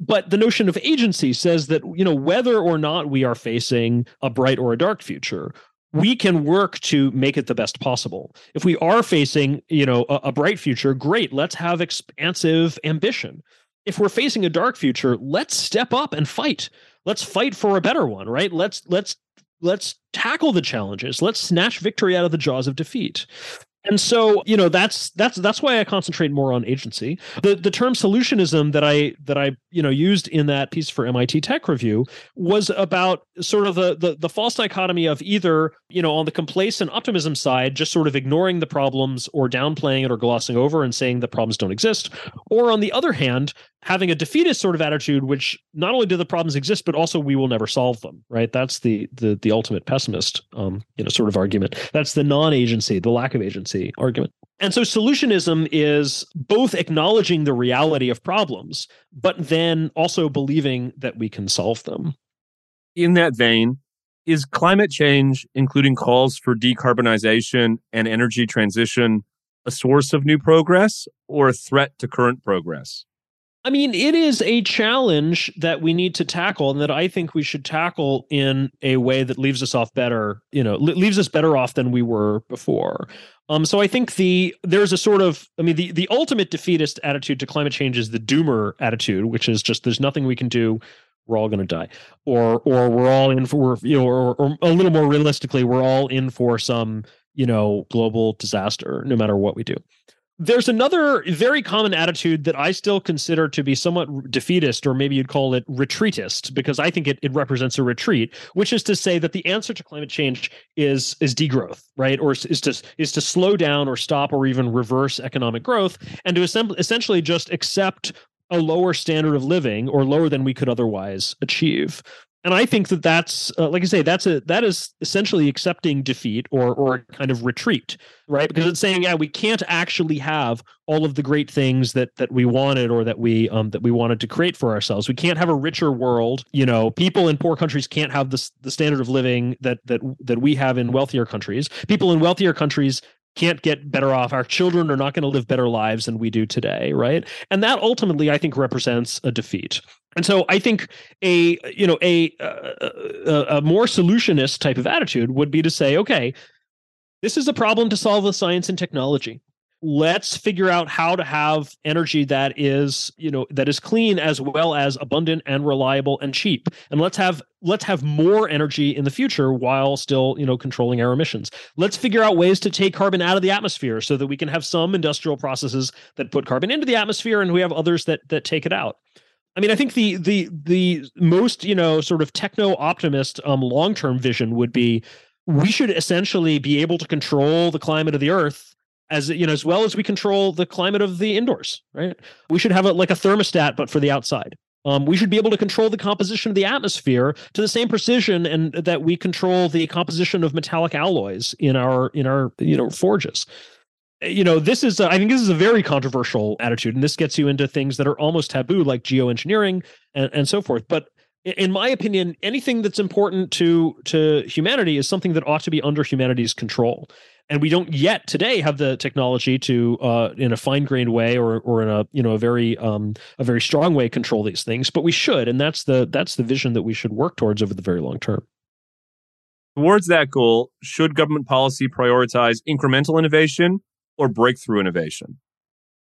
but 0.00 0.30
the 0.30 0.36
notion 0.36 0.68
of 0.68 0.78
agency 0.82 1.32
says 1.32 1.68
that 1.68 1.82
you 1.94 2.04
know 2.04 2.14
whether 2.14 2.58
or 2.58 2.78
not 2.78 3.10
we 3.10 3.24
are 3.24 3.34
facing 3.34 4.06
a 4.22 4.30
bright 4.30 4.58
or 4.58 4.72
a 4.72 4.78
dark 4.78 5.02
future 5.02 5.54
we 5.92 6.16
can 6.16 6.42
work 6.42 6.80
to 6.80 7.12
make 7.12 7.36
it 7.36 7.46
the 7.46 7.54
best 7.54 7.78
possible. 7.78 8.34
If 8.54 8.64
we 8.64 8.76
are 8.78 9.02
facing 9.02 9.62
you 9.68 9.86
know 9.86 10.04
a, 10.08 10.14
a 10.24 10.32
bright 10.32 10.58
future 10.58 10.94
great 10.94 11.32
let's 11.32 11.54
have 11.54 11.80
expansive 11.80 12.78
ambition. 12.84 13.42
If 13.86 13.98
we're 13.98 14.08
facing 14.08 14.44
a 14.44 14.50
dark 14.50 14.76
future 14.76 15.16
let's 15.16 15.56
step 15.56 15.92
up 15.92 16.12
and 16.12 16.28
fight. 16.28 16.68
Let's 17.06 17.22
fight 17.22 17.54
for 17.54 17.76
a 17.76 17.80
better 17.80 18.06
one 18.06 18.28
right? 18.28 18.52
Let's 18.52 18.82
let's 18.86 19.16
let's 19.60 19.94
tackle 20.12 20.52
the 20.52 20.60
challenges. 20.60 21.22
Let's 21.22 21.40
snatch 21.40 21.78
victory 21.78 22.16
out 22.16 22.24
of 22.24 22.32
the 22.32 22.38
jaws 22.38 22.66
of 22.66 22.76
defeat 22.76 23.26
And 23.86 24.00
so, 24.00 24.42
you 24.46 24.56
know, 24.56 24.68
that's 24.68 25.10
that's 25.10 25.36
that's 25.36 25.60
why 25.60 25.78
I 25.78 25.84
concentrate 25.84 26.32
more 26.32 26.52
on 26.52 26.64
agency. 26.64 27.18
The 27.42 27.54
the 27.54 27.70
term 27.70 27.92
solutionism 27.92 28.72
that 28.72 28.82
I 28.82 29.14
that 29.24 29.36
I, 29.36 29.56
you 29.70 29.82
know, 29.82 29.90
used 29.90 30.26
in 30.28 30.46
that 30.46 30.70
piece 30.70 30.88
for 30.88 31.06
MIT 31.06 31.42
Tech 31.42 31.68
Review 31.68 32.06
was 32.34 32.70
about 32.70 33.26
sort 33.40 33.66
of 33.66 33.74
the 33.74 33.94
the, 33.94 34.16
the 34.18 34.28
false 34.30 34.54
dichotomy 34.54 35.06
of 35.06 35.20
either, 35.20 35.72
you 35.90 36.00
know, 36.00 36.14
on 36.14 36.24
the 36.24 36.30
complacent 36.30 36.90
optimism 36.92 37.34
side, 37.34 37.74
just 37.74 37.92
sort 37.92 38.06
of 38.06 38.16
ignoring 38.16 38.60
the 38.60 38.66
problems 38.66 39.28
or 39.34 39.50
downplaying 39.50 40.04
it 40.06 40.10
or 40.10 40.16
glossing 40.16 40.56
over 40.56 40.82
and 40.82 40.94
saying 40.94 41.20
the 41.20 41.28
problems 41.28 41.58
don't 41.58 41.72
exist, 41.72 42.08
or 42.50 42.72
on 42.72 42.80
the 42.80 42.92
other 42.92 43.12
hand, 43.12 43.52
having 43.82 44.10
a 44.10 44.14
defeatist 44.14 44.62
sort 44.62 44.74
of 44.74 44.80
attitude, 44.80 45.24
which 45.24 45.58
not 45.74 45.92
only 45.92 46.06
do 46.06 46.16
the 46.16 46.24
problems 46.24 46.56
exist, 46.56 46.86
but 46.86 46.94
also 46.94 47.18
we 47.18 47.36
will 47.36 47.48
never 47.48 47.66
solve 47.66 48.00
them. 48.00 48.24
Right? 48.30 48.50
That's 48.50 48.78
the 48.78 49.10
the 49.12 49.38
the 49.42 49.52
ultimate 49.52 49.84
pessimist, 49.84 50.40
um, 50.54 50.82
you 50.96 51.04
know, 51.04 51.10
sort 51.10 51.28
of 51.28 51.36
argument. 51.36 51.90
That's 51.92 52.14
the 52.14 52.24
non-agency, 52.24 52.98
the 52.98 53.10
lack 53.10 53.34
of 53.34 53.42
agency 53.42 53.73
argument. 53.98 54.32
And 54.60 54.72
so 54.72 54.82
solutionism 54.82 55.68
is 55.72 56.24
both 56.34 56.74
acknowledging 56.74 57.44
the 57.44 57.52
reality 57.52 58.08
of 58.08 58.22
problems, 58.22 58.86
but 59.12 59.36
then 59.38 59.90
also 59.96 60.28
believing 60.28 60.92
that 60.96 61.18
we 61.18 61.28
can 61.28 61.48
solve 61.48 61.82
them. 61.82 62.14
In 62.94 63.14
that 63.14 63.36
vein, 63.36 63.78
is 64.26 64.44
climate 64.44 64.90
change, 64.90 65.46
including 65.54 65.94
calls 65.94 66.38
for 66.38 66.54
decarbonization 66.54 67.76
and 67.92 68.08
energy 68.08 68.46
transition, 68.46 69.24
a 69.66 69.70
source 69.70 70.12
of 70.12 70.24
new 70.24 70.38
progress 70.38 71.06
or 71.28 71.48
a 71.48 71.52
threat 71.52 71.98
to 71.98 72.08
current 72.08 72.42
progress? 72.42 73.04
I 73.66 73.70
mean, 73.70 73.94
it 73.94 74.14
is 74.14 74.42
a 74.42 74.60
challenge 74.62 75.50
that 75.56 75.80
we 75.80 75.94
need 75.94 76.14
to 76.16 76.24
tackle 76.24 76.70
and 76.70 76.80
that 76.82 76.90
I 76.90 77.08
think 77.08 77.34
we 77.34 77.42
should 77.42 77.64
tackle 77.64 78.26
in 78.28 78.70
a 78.82 78.98
way 78.98 79.22
that 79.22 79.38
leaves 79.38 79.62
us 79.62 79.74
off 79.74 79.92
better, 79.94 80.42
you 80.52 80.62
know, 80.62 80.76
leaves 80.76 81.18
us 81.18 81.28
better 81.28 81.56
off 81.56 81.72
than 81.72 81.90
we 81.90 82.02
were 82.02 82.40
before. 82.50 83.08
Um, 83.48 83.64
so 83.64 83.80
I 83.80 83.86
think 83.86 84.16
the 84.16 84.54
there's 84.62 84.92
a 84.92 84.98
sort 84.98 85.22
of 85.22 85.48
I 85.58 85.62
mean 85.62 85.76
the 85.76 85.92
the 85.92 86.08
ultimate 86.10 86.50
defeatist 86.50 87.00
attitude 87.02 87.40
to 87.40 87.46
climate 87.46 87.72
change 87.72 87.96
is 87.96 88.10
the 88.10 88.18
doomer 88.18 88.72
attitude, 88.80 89.26
which 89.26 89.48
is 89.48 89.62
just 89.62 89.84
there's 89.84 90.00
nothing 90.00 90.26
we 90.26 90.36
can 90.36 90.48
do, 90.48 90.78
we're 91.26 91.38
all 91.38 91.48
going 91.48 91.58
to 91.58 91.66
die, 91.66 91.88
or 92.26 92.60
or 92.60 92.90
we're 92.90 93.10
all 93.10 93.30
in 93.30 93.46
for 93.46 93.78
you 93.82 93.98
know, 93.98 94.06
or, 94.06 94.34
or 94.34 94.58
a 94.62 94.72
little 94.72 94.92
more 94.92 95.06
realistically, 95.06 95.64
we're 95.64 95.82
all 95.82 96.06
in 96.08 96.30
for 96.30 96.58
some 96.58 97.04
you 97.34 97.46
know 97.46 97.86
global 97.90 98.34
disaster, 98.34 99.02
no 99.06 99.16
matter 99.16 99.36
what 99.36 99.56
we 99.56 99.64
do. 99.64 99.74
There's 100.38 100.68
another 100.68 101.22
very 101.28 101.62
common 101.62 101.94
attitude 101.94 102.42
that 102.44 102.58
I 102.58 102.72
still 102.72 103.00
consider 103.00 103.48
to 103.48 103.62
be 103.62 103.76
somewhat 103.76 104.32
defeatist, 104.32 104.84
or 104.84 104.92
maybe 104.92 105.14
you'd 105.14 105.28
call 105.28 105.54
it 105.54 105.64
retreatist, 105.68 106.52
because 106.54 106.80
I 106.80 106.90
think 106.90 107.06
it, 107.06 107.20
it 107.22 107.32
represents 107.32 107.78
a 107.78 107.84
retreat, 107.84 108.34
which 108.54 108.72
is 108.72 108.82
to 108.84 108.96
say 108.96 109.20
that 109.20 109.30
the 109.30 109.46
answer 109.46 109.72
to 109.72 109.84
climate 109.84 110.10
change 110.10 110.50
is 110.76 111.14
is 111.20 111.36
degrowth, 111.36 111.84
right? 111.96 112.18
Or 112.18 112.32
is, 112.32 112.46
is 112.46 112.60
to 112.62 112.82
is 112.98 113.12
to 113.12 113.20
slow 113.20 113.56
down 113.56 113.86
or 113.86 113.96
stop 113.96 114.32
or 114.32 114.44
even 114.46 114.72
reverse 114.72 115.20
economic 115.20 115.62
growth 115.62 115.98
and 116.24 116.34
to 116.34 116.42
essentially 116.42 117.22
just 117.22 117.50
accept 117.50 118.12
a 118.50 118.58
lower 118.58 118.92
standard 118.92 119.34
of 119.34 119.44
living 119.44 119.88
or 119.88 120.04
lower 120.04 120.28
than 120.28 120.44
we 120.44 120.52
could 120.52 120.68
otherwise 120.68 121.34
achieve 121.40 122.02
and 122.44 122.52
I 122.52 122.66
think 122.66 122.88
that 122.88 123.02
that's 123.02 123.50
uh, 123.58 123.68
like 123.70 123.82
I 123.82 123.86
say 123.86 124.02
that's 124.02 124.26
a 124.26 124.40
that 124.42 124.64
is 124.64 124.92
essentially 125.00 125.48
accepting 125.48 126.02
defeat 126.02 126.46
or 126.50 126.74
or 126.74 126.98
kind 127.12 127.30
of 127.30 127.44
retreat, 127.44 127.96
right? 128.28 128.48
Because 128.48 128.66
it's 128.66 128.80
saying 128.80 129.02
yeah 129.02 129.14
we 129.14 129.28
can't 129.28 129.62
actually 129.66 130.18
have 130.18 130.62
all 130.86 131.06
of 131.06 131.14
the 131.14 131.22
great 131.22 131.50
things 131.50 131.94
that 131.94 132.14
that 132.16 132.30
we 132.30 132.44
wanted 132.44 132.90
or 132.90 133.02
that 133.02 133.18
we 133.18 133.48
um 133.48 133.70
that 133.70 133.82
we 133.82 133.90
wanted 133.90 134.20
to 134.20 134.26
create 134.26 134.56
for 134.56 134.72
ourselves. 134.72 135.08
We 135.08 135.14
can't 135.14 135.38
have 135.38 135.48
a 135.48 135.54
richer 135.54 135.90
world. 135.90 136.44
You 136.52 136.66
know, 136.66 136.90
people 136.90 137.28
in 137.28 137.38
poor 137.38 137.56
countries 137.56 137.86
can't 137.86 138.12
have 138.12 138.30
the 138.30 138.50
the 138.60 138.70
standard 138.70 139.00
of 139.00 139.08
living 139.08 139.56
that 139.60 139.78
that 139.86 140.00
that 140.20 140.38
we 140.38 140.54
have 140.56 140.76
in 140.76 140.92
wealthier 140.92 141.24
countries. 141.24 141.68
People 141.88 142.12
in 142.12 142.20
wealthier 142.20 142.52
countries 142.52 143.00
can't 143.34 143.62
get 143.62 143.90
better 143.90 144.12
off. 144.12 144.32
Our 144.32 144.44
children 144.44 144.90
are 144.90 144.96
not 144.96 145.14
going 145.14 145.22
to 145.22 145.28
live 145.28 145.46
better 145.46 145.68
lives 145.68 146.06
than 146.06 146.18
we 146.18 146.30
do 146.30 146.46
today, 146.46 146.92
right? 146.92 147.26
And 147.50 147.62
that 147.62 147.80
ultimately, 147.80 148.30
I 148.30 148.38
think, 148.38 148.56
represents 148.56 149.20
a 149.24 149.32
defeat. 149.32 149.80
And 150.16 150.24
so, 150.24 150.44
I 150.48 150.58
think 150.58 150.88
a 151.22 151.58
you 151.76 151.86
know 151.86 151.98
a, 152.00 152.32
a, 152.40 153.46
a 153.56 153.60
more 153.60 153.86
solutionist 153.86 154.58
type 154.58 154.78
of 154.78 154.86
attitude 154.86 155.32
would 155.32 155.50
be 155.50 155.62
to 155.62 155.70
say, 155.70 155.96
okay, 155.96 156.32
this 157.22 157.36
is 157.36 157.48
a 157.48 157.52
problem 157.52 157.88
to 157.88 157.96
solve 157.96 158.24
with 158.24 158.36
science 158.36 158.68
and 158.68 158.78
technology 158.78 159.40
let's 159.84 160.34
figure 160.34 160.70
out 160.70 160.88
how 160.88 161.14
to 161.14 161.22
have 161.22 161.76
energy 161.84 162.24
that 162.24 162.54
is 162.56 163.12
you 163.18 163.30
know 163.30 163.46
that 163.50 163.68
is 163.68 163.78
clean 163.78 164.18
as 164.18 164.40
well 164.40 164.74
as 164.74 164.96
abundant 164.98 165.42
and 165.44 165.66
reliable 165.66 166.18
and 166.20 166.32
cheap. 166.32 166.68
And 166.90 167.00
let's 167.00 167.18
have 167.18 167.42
let's 167.60 167.84
have 167.84 168.02
more 168.02 168.48
energy 168.48 168.96
in 168.96 169.04
the 169.04 169.10
future 169.10 169.52
while 169.52 169.98
still 169.98 170.36
you 170.38 170.46
know 170.46 170.56
controlling 170.56 171.02
our 171.02 171.12
emissions. 171.12 171.50
Let's 171.76 171.98
figure 171.98 172.22
out 172.22 172.38
ways 172.38 172.58
to 172.60 172.70
take 172.70 172.94
carbon 172.94 173.20
out 173.20 173.36
of 173.36 173.42
the 173.42 173.50
atmosphere 173.50 174.00
so 174.00 174.16
that 174.16 174.26
we 174.26 174.38
can 174.38 174.48
have 174.48 174.64
some 174.64 174.94
industrial 174.94 175.36
processes 175.36 175.92
that 176.16 176.32
put 176.32 176.46
carbon 176.46 176.70
into 176.70 176.86
the 176.86 176.96
atmosphere 176.96 177.42
and 177.42 177.52
we 177.52 177.60
have 177.60 177.72
others 177.72 178.06
that 178.06 178.26
that 178.28 178.44
take 178.44 178.64
it 178.64 178.72
out. 178.72 178.96
I 179.54 179.60
mean, 179.60 179.70
I 179.70 179.76
think 179.76 179.92
the 179.92 180.16
the 180.16 180.48
the 180.50 181.04
most 181.16 181.62
you 181.62 181.74
know 181.74 182.00
sort 182.00 182.22
of 182.22 182.32
techno 182.32 182.74
optimist 182.76 183.38
um, 183.44 183.60
long 183.60 183.94
term 183.94 184.18
vision 184.18 184.56
would 184.56 184.72
be 184.72 185.04
we 185.46 185.70
should 185.70 185.90
essentially 185.90 186.58
be 186.58 186.80
able 186.80 186.96
to 186.96 187.06
control 187.06 187.70
the 187.70 187.78
climate 187.78 188.14
of 188.14 188.20
the 188.22 188.30
Earth 188.30 188.73
as 189.10 189.28
you 189.28 189.46
know 189.46 189.52
as 189.52 189.64
well 189.64 189.84
as 189.84 189.96
we 189.96 190.02
control 190.02 190.52
the 190.52 190.66
climate 190.66 191.02
of 191.02 191.18
the 191.18 191.36
indoors 191.36 191.82
right? 191.92 192.18
We 192.50 192.58
should 192.58 192.72
have 192.72 192.86
a 192.86 192.92
like 192.92 193.10
a 193.10 193.14
thermostat 193.14 193.76
but 193.76 193.90
for 193.90 194.00
the 194.00 194.10
outside. 194.10 194.56
Um, 194.86 195.06
we 195.06 195.16
should 195.16 195.30
be 195.30 195.38
able 195.38 195.50
to 195.50 195.56
control 195.56 195.88
the 195.88 195.96
composition 195.96 196.50
of 196.50 196.54
the 196.54 196.66
atmosphere 196.66 197.34
to 197.54 197.60
the 197.60 197.68
same 197.68 197.88
precision 197.88 198.44
and 198.44 198.72
that 198.74 199.02
we 199.02 199.16
control 199.16 199.68
the 199.68 199.86
composition 199.86 200.44
of 200.44 200.52
metallic 200.52 200.94
alloys 200.94 201.54
in 201.58 201.74
our 201.74 202.08
in 202.08 202.26
our 202.26 202.52
you 202.58 202.76
know 202.76 202.90
forges. 202.90 203.46
You 204.20 204.44
know 204.44 204.58
this 204.58 204.84
is 204.84 205.00
a, 205.00 205.10
I 205.10 205.18
think 205.18 205.30
this 205.30 205.40
is 205.40 205.48
a 205.48 205.54
very 205.54 205.82
controversial 205.82 206.56
attitude 206.60 206.94
and 206.94 207.02
this 207.02 207.16
gets 207.16 207.38
you 207.38 207.48
into 207.48 207.66
things 207.66 207.96
that 207.96 208.06
are 208.06 208.18
almost 208.18 208.50
taboo 208.50 208.84
like 208.84 209.02
geoengineering 209.04 209.84
and, 210.14 210.30
and 210.32 210.48
so 210.48 210.60
forth. 210.60 210.84
But 210.88 211.08
in 211.44 211.72
my 211.72 211.88
opinion 211.88 212.34
anything 212.42 212.82
that's 212.82 212.98
important 212.98 213.50
to 213.52 213.94
to 214.04 214.42
humanity 214.46 214.96
is 214.96 215.08
something 215.08 215.32
that 215.34 215.46
ought 215.46 215.62
to 215.62 215.70
be 215.70 215.80
under 215.82 216.02
humanity's 216.02 216.54
control 216.54 217.08
and 217.50 217.60
we 217.60 217.68
don't 217.68 217.92
yet 217.92 218.26
today 218.26 218.60
have 218.60 218.78
the 218.78 218.96
technology 218.96 219.58
to 219.58 219.98
uh, 220.00 220.34
in 220.36 220.52
a 220.52 220.56
fine 220.56 220.84
grained 220.84 221.12
way 221.12 221.36
or 221.36 221.60
or 221.60 221.82
in 221.82 221.88
a 221.88 222.06
you 222.12 222.22
know 222.22 222.32
a 222.32 222.38
very 222.38 222.76
um, 222.78 223.14
a 223.38 223.44
very 223.44 223.60
strong 223.60 223.94
way 223.94 224.08
control 224.08 224.42
these 224.42 224.64
things 224.64 224.90
but 224.90 225.04
we 225.04 225.12
should 225.12 225.48
and 225.48 225.60
that's 225.60 225.84
the 225.84 226.06
that's 226.10 226.36
the 226.36 226.42
vision 226.42 226.72
that 226.72 226.82
we 226.82 226.94
should 226.94 227.12
work 227.12 227.36
towards 227.36 227.62
over 227.62 227.74
the 227.74 227.82
very 227.82 228.00
long 228.00 228.18
term 228.18 228.46
towards 229.76 230.06
that 230.06 230.30
goal 230.30 230.70
should 230.82 231.14
government 231.14 231.46
policy 231.46 231.88
prioritize 231.88 232.58
incremental 232.68 233.18
innovation 233.18 233.80
or 234.18 234.28
breakthrough 234.28 234.80
innovation 234.80 235.38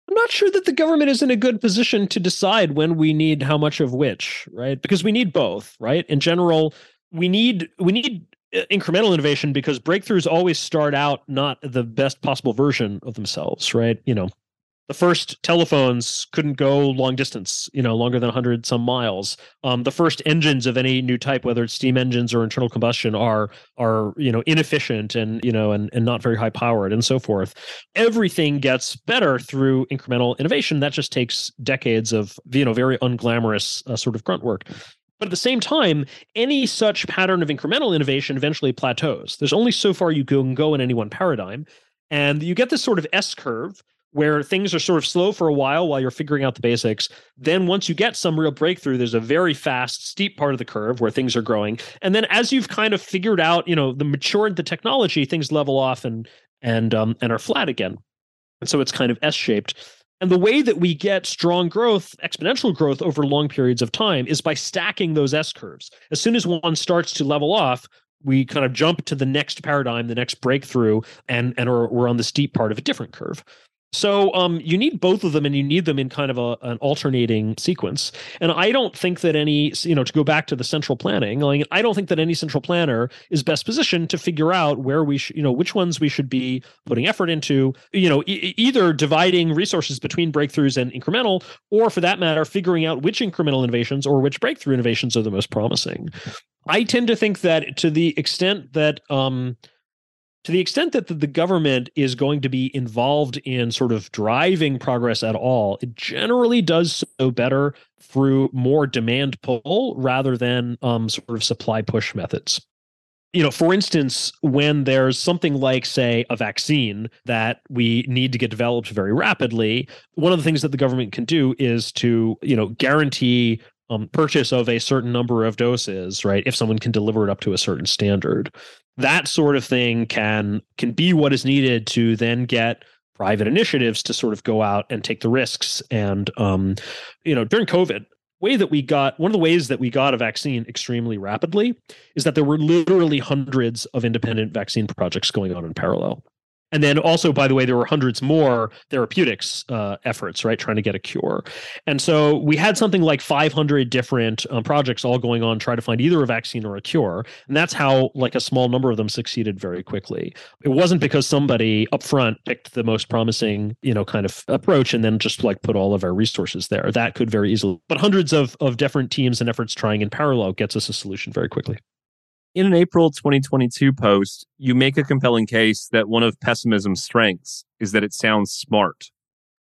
I'm 0.10 0.16
not 0.16 0.32
sure 0.32 0.52
that 0.52 0.66
the 0.66 0.74
government 0.74 1.10
is 1.10 1.22
in 1.22 1.32
a 1.32 1.38
good 1.38 1.62
position 1.62 2.06
to 2.08 2.20
decide 2.20 2.72
when 2.72 2.98
we 2.98 3.14
need 3.14 3.44
how 3.44 3.58
much 3.58 3.80
of 3.80 3.94
which, 3.94 4.46
right? 4.52 4.82
Because 4.82 5.06
we 5.06 5.14
need 5.14 5.32
both, 5.32 5.78
right? 5.80 6.06
In 6.10 6.20
general, 6.20 6.74
we 7.14 7.30
need 7.30 7.70
we 7.80 7.94
need 7.94 8.26
incremental 8.54 9.14
innovation 9.14 9.54
because 9.54 9.80
breakthroughs 9.80 10.30
always 10.30 10.60
start 10.60 10.94
out 10.94 11.22
not 11.28 11.58
the 11.62 11.84
best 11.84 12.22
possible 12.22 12.54
version 12.54 13.00
of 13.04 13.14
themselves, 13.14 13.74
right? 13.74 14.00
You 14.06 14.16
know, 14.16 14.30
the 14.92 14.98
first 14.98 15.42
telephones 15.42 16.28
couldn't 16.34 16.56
go 16.56 16.90
long 16.90 17.16
distance, 17.16 17.70
you 17.72 17.82
know, 17.82 17.96
longer 17.96 18.20
than 18.20 18.28
100 18.28 18.66
some 18.66 18.82
miles. 18.82 19.38
Um, 19.64 19.84
the 19.84 19.92
first 19.92 20.22
engines 20.26 20.66
of 20.66 20.76
any 20.76 21.02
new 21.02 21.18
type, 21.18 21.46
whether 21.46 21.64
it's 21.64 21.74
steam 21.74 21.96
engines 21.96 22.34
or 22.34 22.44
internal 22.44 22.68
combustion, 22.68 23.16
are 23.16 23.52
are 23.78 24.14
you 24.18 24.34
know 24.34 24.44
inefficient 24.46 25.16
and 25.16 25.42
you 25.46 25.52
know 25.54 25.72
and 25.72 25.90
and 25.94 26.04
not 26.04 26.22
very 26.22 26.36
high 26.36 26.50
powered 26.50 26.92
and 26.92 27.06
so 27.06 27.20
forth. 27.20 27.54
Everything 27.96 28.60
gets 28.60 28.98
better 28.98 29.40
through 29.40 29.86
incremental 29.86 30.38
innovation. 30.40 30.82
That 30.82 30.92
just 30.92 31.14
takes 31.14 31.52
decades 31.64 32.12
of 32.12 32.38
you 32.52 32.66
know 32.66 32.74
very 32.74 32.98
unglamorous 32.98 33.90
uh, 33.90 33.96
sort 33.96 34.18
of 34.18 34.26
grunt 34.26 34.44
work. 34.44 34.66
But 35.22 35.28
at 35.28 35.30
the 35.30 35.38
same 35.38 35.60
time, 35.60 36.08
any 36.36 36.66
such 36.66 37.06
pattern 37.06 37.44
of 37.44 37.50
incremental 37.50 37.96
innovation 37.96 38.38
eventually 38.38 38.72
plateaus. 38.72 39.38
There's 39.38 39.54
only 39.54 39.72
so 39.72 39.94
far 39.94 40.12
you 40.12 40.26
can 40.26 40.56
go 40.56 40.74
in 40.74 40.82
any 40.82 40.96
one 40.96 41.12
paradigm. 41.12 41.68
And 42.10 42.42
you 42.42 42.56
get 42.56 42.72
this 42.72 42.82
sort 42.82 42.98
of 42.98 43.06
S 43.14 43.36
curve 43.36 43.84
where 44.14 44.42
things 44.42 44.74
are 44.74 44.80
sort 44.80 44.98
of 44.98 45.06
slow 45.06 45.32
for 45.32 45.48
a 45.48 45.54
while 45.54 45.88
while 45.88 46.00
you're 46.00 46.10
figuring 46.10 46.44
out 46.44 46.56
the 46.56 46.62
basics. 46.62 47.08
Then 47.38 47.68
once 47.68 47.88
you 47.88 47.94
get 47.94 48.16
some 48.16 48.40
real 48.40 48.50
breakthrough, 48.50 48.98
there's 48.98 49.14
a 49.14 49.20
very 49.20 49.54
fast, 49.54 50.08
steep 50.08 50.38
part 50.38 50.56
of 50.56 50.58
the 50.58 50.66
curve 50.66 51.02
where 51.02 51.12
things 51.12 51.36
are 51.36 51.44
growing. 51.44 51.78
And 52.02 52.16
then 52.16 52.26
as 52.32 52.52
you've 52.52 52.70
kind 52.70 52.92
of 52.92 53.00
figured 53.00 53.40
out, 53.40 53.68
you 53.68 53.76
know, 53.76 53.94
the 53.94 54.04
matured 54.04 54.56
the 54.56 54.64
technology, 54.64 55.26
things 55.26 55.52
level 55.52 55.78
off 55.78 56.04
and 56.04 56.28
and 56.64 56.96
um 56.96 57.16
and 57.22 57.32
are 57.32 57.38
flat 57.38 57.70
again. 57.70 58.00
And 58.60 58.68
so 58.68 58.82
it's 58.82 58.92
kind 58.92 59.12
of 59.12 59.20
S-shaped. 59.22 59.76
And 60.22 60.30
the 60.30 60.38
way 60.38 60.62
that 60.62 60.78
we 60.78 60.94
get 60.94 61.26
strong 61.26 61.68
growth, 61.68 62.16
exponential 62.24 62.76
growth 62.76 63.02
over 63.02 63.26
long 63.26 63.50
periods 63.50 63.82
of 63.82 63.92
time 63.92 64.28
is 64.28 64.40
by 64.40 64.54
stacking 64.54 65.16
those 65.16 65.34
S 65.34 65.52
curves. 65.52 65.90
As 66.12 66.22
soon 66.22 66.36
as 66.36 66.46
one 66.46 66.76
starts 66.76 67.12
to 67.14 67.24
level 67.24 67.52
off, 67.52 67.88
we 68.24 68.46
kind 68.46 68.64
of 68.64 68.72
jump 68.72 69.04
to 69.06 69.16
the 69.16 69.26
next 69.26 69.64
paradigm, 69.64 70.08
the 70.08 70.14
next 70.14 70.36
breakthrough, 70.36 71.02
and 71.28 71.56
and 71.58 71.68
we're 71.68 72.08
on 72.08 72.18
the 72.18 72.24
steep 72.24 72.54
part 72.54 72.72
of 72.72 72.78
a 72.78 72.82
different 72.82 73.14
curve. 73.14 73.44
So 73.94 74.34
um, 74.34 74.62
you 74.64 74.78
need 74.78 75.02
both 75.02 75.26
of 75.26 75.34
them, 75.34 75.46
and 75.46 75.54
you 75.54 75.64
need 75.64 75.84
them 75.84 76.00
in 76.00 76.08
kind 76.08 76.32
of 76.32 76.38
a, 76.38 76.58
an 76.62 76.78
alternating 76.78 77.56
sequence. 77.58 78.14
And 78.40 78.52
I 78.52 78.72
don't 78.72 78.98
think 78.98 79.20
that 79.20 79.36
any, 79.36 79.74
you 79.82 79.94
know, 79.94 80.06
to 80.06 80.14
go 80.14 80.24
back 80.24 80.48
to 80.48 80.56
the 80.56 80.64
central 80.64 80.96
planning, 80.96 81.42
like 81.42 81.68
I 81.72 81.82
don't 81.82 81.94
think 81.94 82.08
that 82.08 82.20
any 82.20 82.34
central 82.34 82.62
planner 82.62 83.10
is 83.32 83.44
best 83.44 83.66
positioned 83.66 84.10
to 84.12 84.18
figure 84.18 84.54
out 84.54 84.80
where 84.80 85.04
we 85.04 85.18
should, 85.18 85.36
you 85.36 85.44
know, 85.44 85.52
which 85.52 85.76
ones 85.76 86.00
we 86.00 86.08
should 86.08 86.30
be 86.30 86.64
putting 86.86 87.06
effort 87.06 87.30
into. 87.30 87.74
You 87.92 88.08
know, 88.08 88.24
e- 88.28 88.54
either 88.56 88.94
dividing 88.94 89.54
resources 89.54 90.00
between 90.00 90.32
breakthroughs 90.32 90.78
and 90.78 90.92
incremental, 90.94 91.44
or 91.70 91.90
for 91.90 92.00
that 92.00 92.18
matter, 92.18 92.46
figuring 92.46 92.86
out 92.86 93.02
which 93.02 93.20
incremental 93.20 93.62
innovations 93.62 94.08
or 94.08 94.22
which 94.22 94.40
breakthrough 94.40 94.74
innovations 94.74 95.18
are 95.18 95.22
the 95.22 95.32
most 95.32 95.50
promising. 95.50 96.10
I 96.68 96.84
tend 96.84 97.08
to 97.08 97.16
think 97.16 97.42
that 97.42 97.76
to 97.78 97.90
the 97.90 98.18
extent 98.18 98.74
that 98.74 99.02
um, 99.10 99.58
to 100.44 100.52
the 100.52 100.60
extent 100.60 100.92
that 100.94 101.08
the 101.08 101.28
government 101.28 101.90
is 101.96 102.16
going 102.16 102.42
to 102.42 102.50
be 102.50 102.76
involved 102.76 103.38
in 103.38 103.72
sort 103.72 103.92
of 103.92 104.12
driving 104.12 104.80
progress 104.80 105.22
at 105.22 105.36
all, 105.36 105.78
it 105.82 105.96
generally 105.96 106.62
does 106.62 107.04
so 107.20 107.30
better 107.32 107.76
through 108.00 108.50
more 108.52 108.88
demand 108.88 109.40
pull 109.42 109.96
rather 109.98 110.36
than 110.36 110.78
um, 110.82 111.10
sort 111.10 111.30
of 111.30 111.44
supply 111.44 111.82
push 111.82 112.16
methods. 112.16 112.66
You 113.34 113.44
know, 113.44 113.52
for 113.52 113.74
instance, 113.74 114.34
when 114.42 114.84
there's 114.84 115.18
something 115.18 115.54
like, 115.54 115.86
say, 115.86 116.26
a 116.30 116.36
vaccine 116.36 117.10
that 117.26 117.62
we 117.70 118.04
need 118.08 118.34
to 118.34 118.38
get 118.38 118.50
developed 118.50 118.90
very 118.90 119.14
rapidly, 119.14 119.88
one 120.16 120.34
of 120.34 120.40
the 120.40 120.44
things 120.44 120.62
that 120.64 120.72
the 120.72 120.78
government 120.78 121.14
can 121.14 121.24
do 121.24 121.56
is 121.58 121.94
to, 121.94 122.38
you 122.42 122.58
know, 122.58 122.70
guarantee 122.70 123.62
um, 123.92 124.10
purchase 124.12 124.52
of 124.52 124.68
a 124.68 124.80
certain 124.80 125.12
number 125.12 125.46
of 125.46 125.58
doses, 125.58 126.26
right? 126.26 126.44
If 126.46 126.56
someone 126.56 126.80
can 126.80 126.92
deliver 126.92 127.28
it 127.28 127.30
up 127.30 127.42
to 127.42 127.54
a 127.54 127.58
certain 127.58 127.86
standard 127.86 128.52
that 128.98 129.28
sort 129.28 129.56
of 129.56 129.64
thing 129.64 130.06
can 130.06 130.62
can 130.78 130.92
be 130.92 131.14
what 131.14 131.34
is 131.34 131.46
needed 131.46 131.88
to 131.88 132.16
then 132.16 132.46
get 132.46 132.84
private 133.16 133.48
initiatives 133.48 134.02
to 134.04 134.14
sort 134.14 134.34
of 134.34 134.44
go 134.44 134.62
out 134.62 134.86
and 134.90 135.04
take 135.04 135.22
the 135.22 135.30
risks 135.30 135.82
and 135.92 136.30
um, 136.38 136.76
you 137.24 137.36
know 137.36 137.46
during 137.46 137.66
covid 137.66 138.06
way 138.40 138.56
that 138.56 138.72
we 138.72 138.82
got 138.82 139.20
one 139.20 139.30
of 139.30 139.34
the 139.34 139.40
ways 139.40 139.68
that 139.68 139.80
we 139.80 139.90
got 139.90 140.14
a 140.14 140.18
vaccine 140.18 140.66
extremely 140.68 141.18
rapidly 141.18 141.78
is 142.16 142.24
that 142.24 142.34
there 142.34 142.44
were 142.44 142.58
literally 142.58 143.20
hundreds 143.20 143.86
of 143.88 144.04
independent 144.04 144.52
vaccine 144.52 144.88
projects 144.88 145.30
going 145.30 145.54
on 145.54 145.64
in 145.64 145.74
parallel 145.74 146.24
and 146.72 146.84
then 146.84 146.98
also, 146.98 147.34
by 147.34 147.48
the 147.48 147.56
way, 147.56 147.66
there 147.66 147.78
were 147.78 147.86
hundreds 147.86 148.22
more 148.22 148.72
therapeutics 148.90 149.66
uh, 149.70 149.98
efforts, 150.06 150.46
right, 150.46 150.58
trying 150.58 150.76
to 150.76 150.82
get 150.82 150.96
a 150.96 151.00
cure. 151.00 151.44
And 151.88 152.02
so 152.02 152.38
we 152.38 152.56
had 152.56 152.78
something 152.78 153.02
like 153.02 153.22
500 153.22 153.90
different 153.90 154.46
um, 154.50 154.64
projects 154.64 155.04
all 155.04 155.20
going 155.20 155.44
on, 155.44 155.60
trying 155.60 155.78
to 155.78 155.82
find 155.82 156.00
either 156.00 156.22
a 156.22 156.26
vaccine 156.26 156.66
or 156.66 156.76
a 156.76 156.82
cure. 156.82 157.26
And 157.48 157.58
that's 157.58 157.74
how, 157.74 158.12
like, 158.16 158.36
a 158.36 158.40
small 158.40 158.70
number 158.70 158.92
of 158.92 158.98
them 158.98 159.10
succeeded 159.10 159.60
very 159.60 159.84
quickly. 159.84 160.34
It 160.64 160.70
wasn't 160.70 161.02
because 161.02 161.28
somebody 161.28 161.88
up 161.92 162.04
front 162.04 162.38
picked 162.46 162.74
the 162.74 162.84
most 162.84 163.10
promising, 163.10 163.76
you 163.82 163.94
know, 163.94 164.06
kind 164.06 164.26
of 164.26 164.44
approach 164.48 164.94
and 164.94 165.04
then 165.04 165.20
just 165.20 165.44
like 165.44 165.62
put 165.62 165.76
all 165.76 165.94
of 165.94 166.04
our 166.04 166.14
resources 166.14 166.68
there. 166.70 166.92
That 166.92 167.16
could 167.16 167.30
very 167.30 167.52
easily, 167.52 167.80
but 167.88 167.98
hundreds 167.98 168.34
of 168.34 168.56
of 168.60 168.78
different 168.78 169.12
teams 169.12 169.42
and 169.42 169.50
efforts 169.50 169.74
trying 169.74 170.02
in 170.02 170.10
parallel 170.10 170.54
gets 170.54 170.76
us 170.76 170.90
a 170.90 170.94
solution 170.94 171.34
very 171.34 171.50
quickly. 171.50 171.78
In 172.54 172.66
an 172.66 172.74
April 172.74 173.12
2022 173.12 173.94
post, 173.94 174.46
you 174.58 174.76
make 174.76 174.98
a 174.98 175.06
compelling 175.06 175.48
case 175.48 175.88
that 175.94 176.10
one 176.10 176.22
of 176.22 176.38
pessimism's 176.42 177.02
strengths 177.02 177.64
is 177.80 177.94
that 177.94 178.04
it 178.04 178.12
sounds 178.12 178.52
smart. 178.52 179.06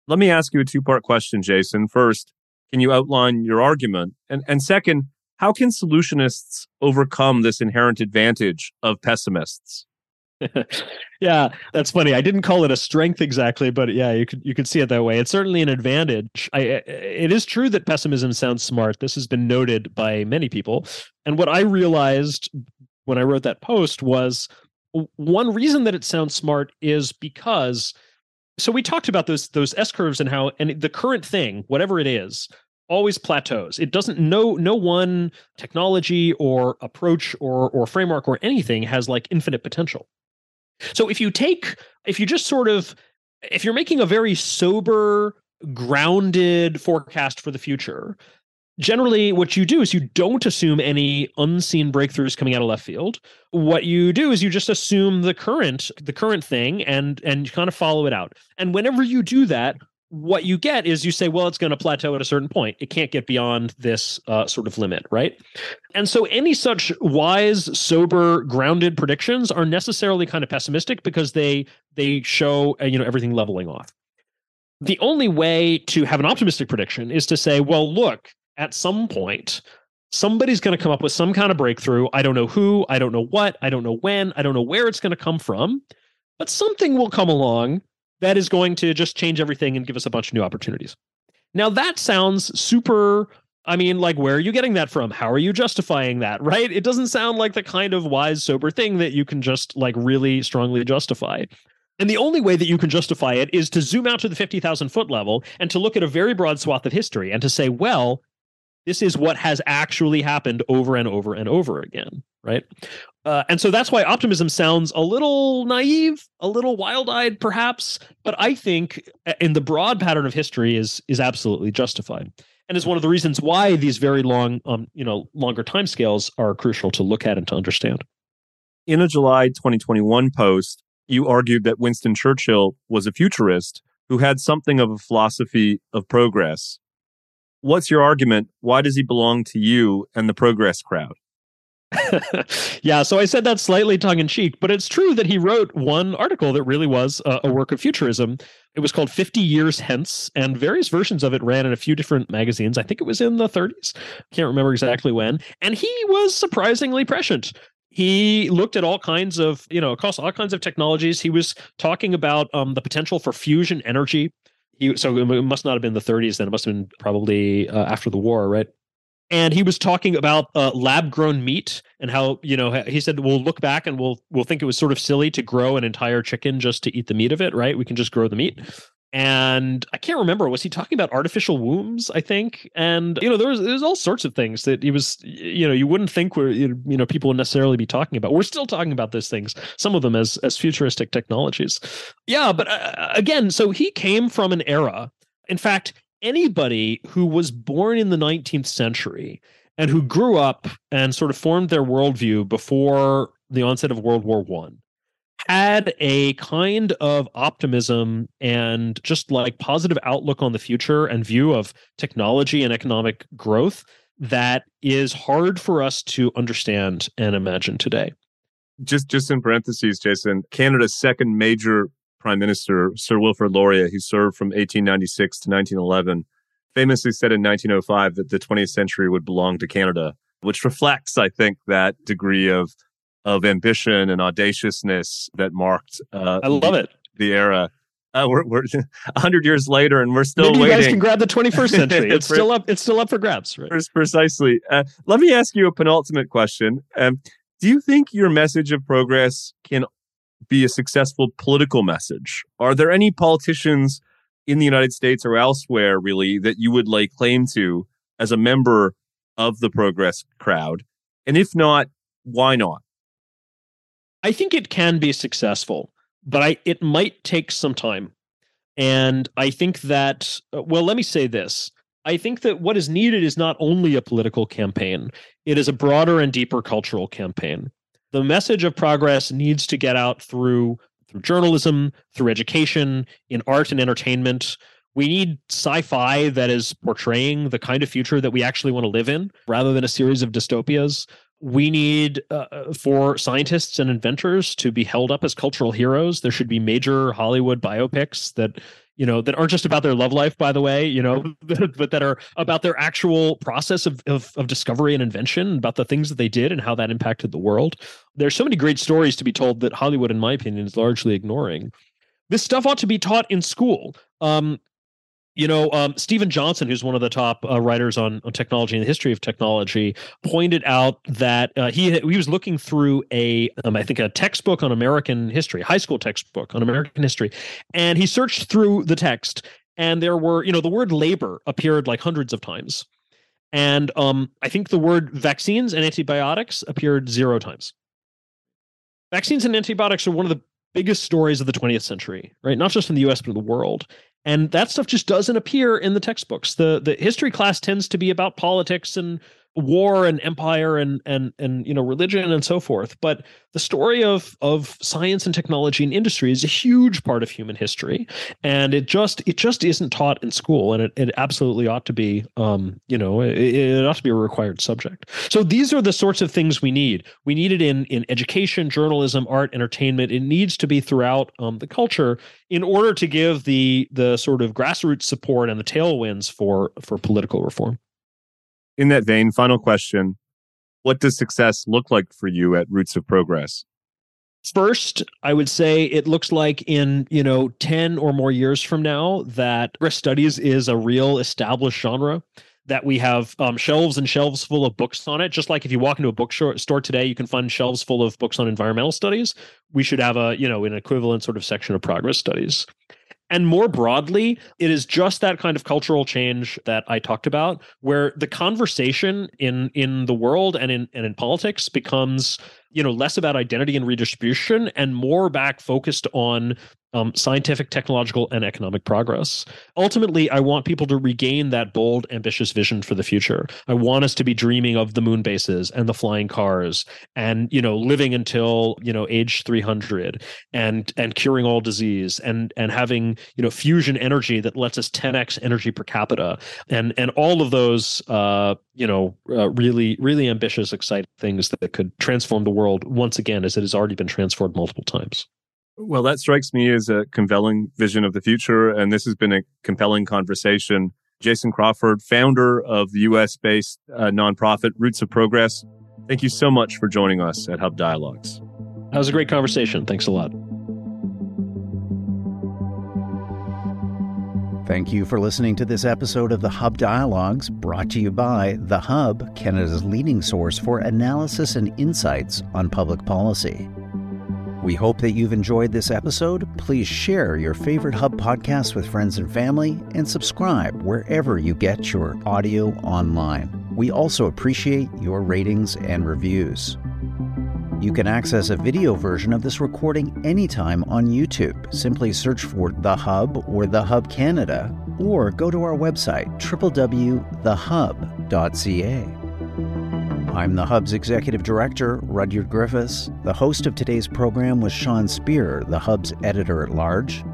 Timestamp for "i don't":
82.13-82.35, 82.91-83.13, 83.63-83.83, 84.37-84.53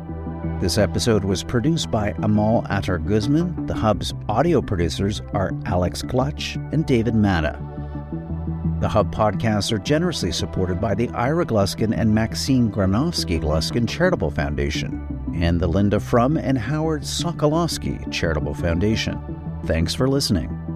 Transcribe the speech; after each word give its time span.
This 0.62 0.78
episode 0.78 1.24
was 1.24 1.44
produced 1.44 1.90
by 1.90 2.14
Amal 2.22 2.66
Attar 2.70 2.96
Guzman. 2.96 3.66
The 3.66 3.74
Hub's 3.74 4.14
audio 4.30 4.62
producers 4.62 5.20
are 5.34 5.52
Alex 5.66 6.00
Clutch 6.00 6.56
and 6.72 6.86
David 6.86 7.14
Matta. 7.14 7.67
The 8.80 8.88
Hub 8.88 9.12
podcasts 9.12 9.72
are 9.72 9.78
generously 9.78 10.30
supported 10.30 10.80
by 10.80 10.94
the 10.94 11.08
Ira 11.08 11.44
Gluskin 11.44 11.92
and 11.96 12.14
Maxine 12.14 12.70
Granovsky 12.70 13.40
Gluskin 13.40 13.88
Charitable 13.88 14.30
Foundation 14.30 15.34
and 15.34 15.58
the 15.60 15.66
Linda 15.66 15.98
Frum 15.98 16.36
and 16.36 16.56
Howard 16.56 17.02
Sokolowski 17.02 18.10
Charitable 18.12 18.54
Foundation. 18.54 19.18
Thanks 19.64 19.96
for 19.96 20.08
listening. 20.08 20.67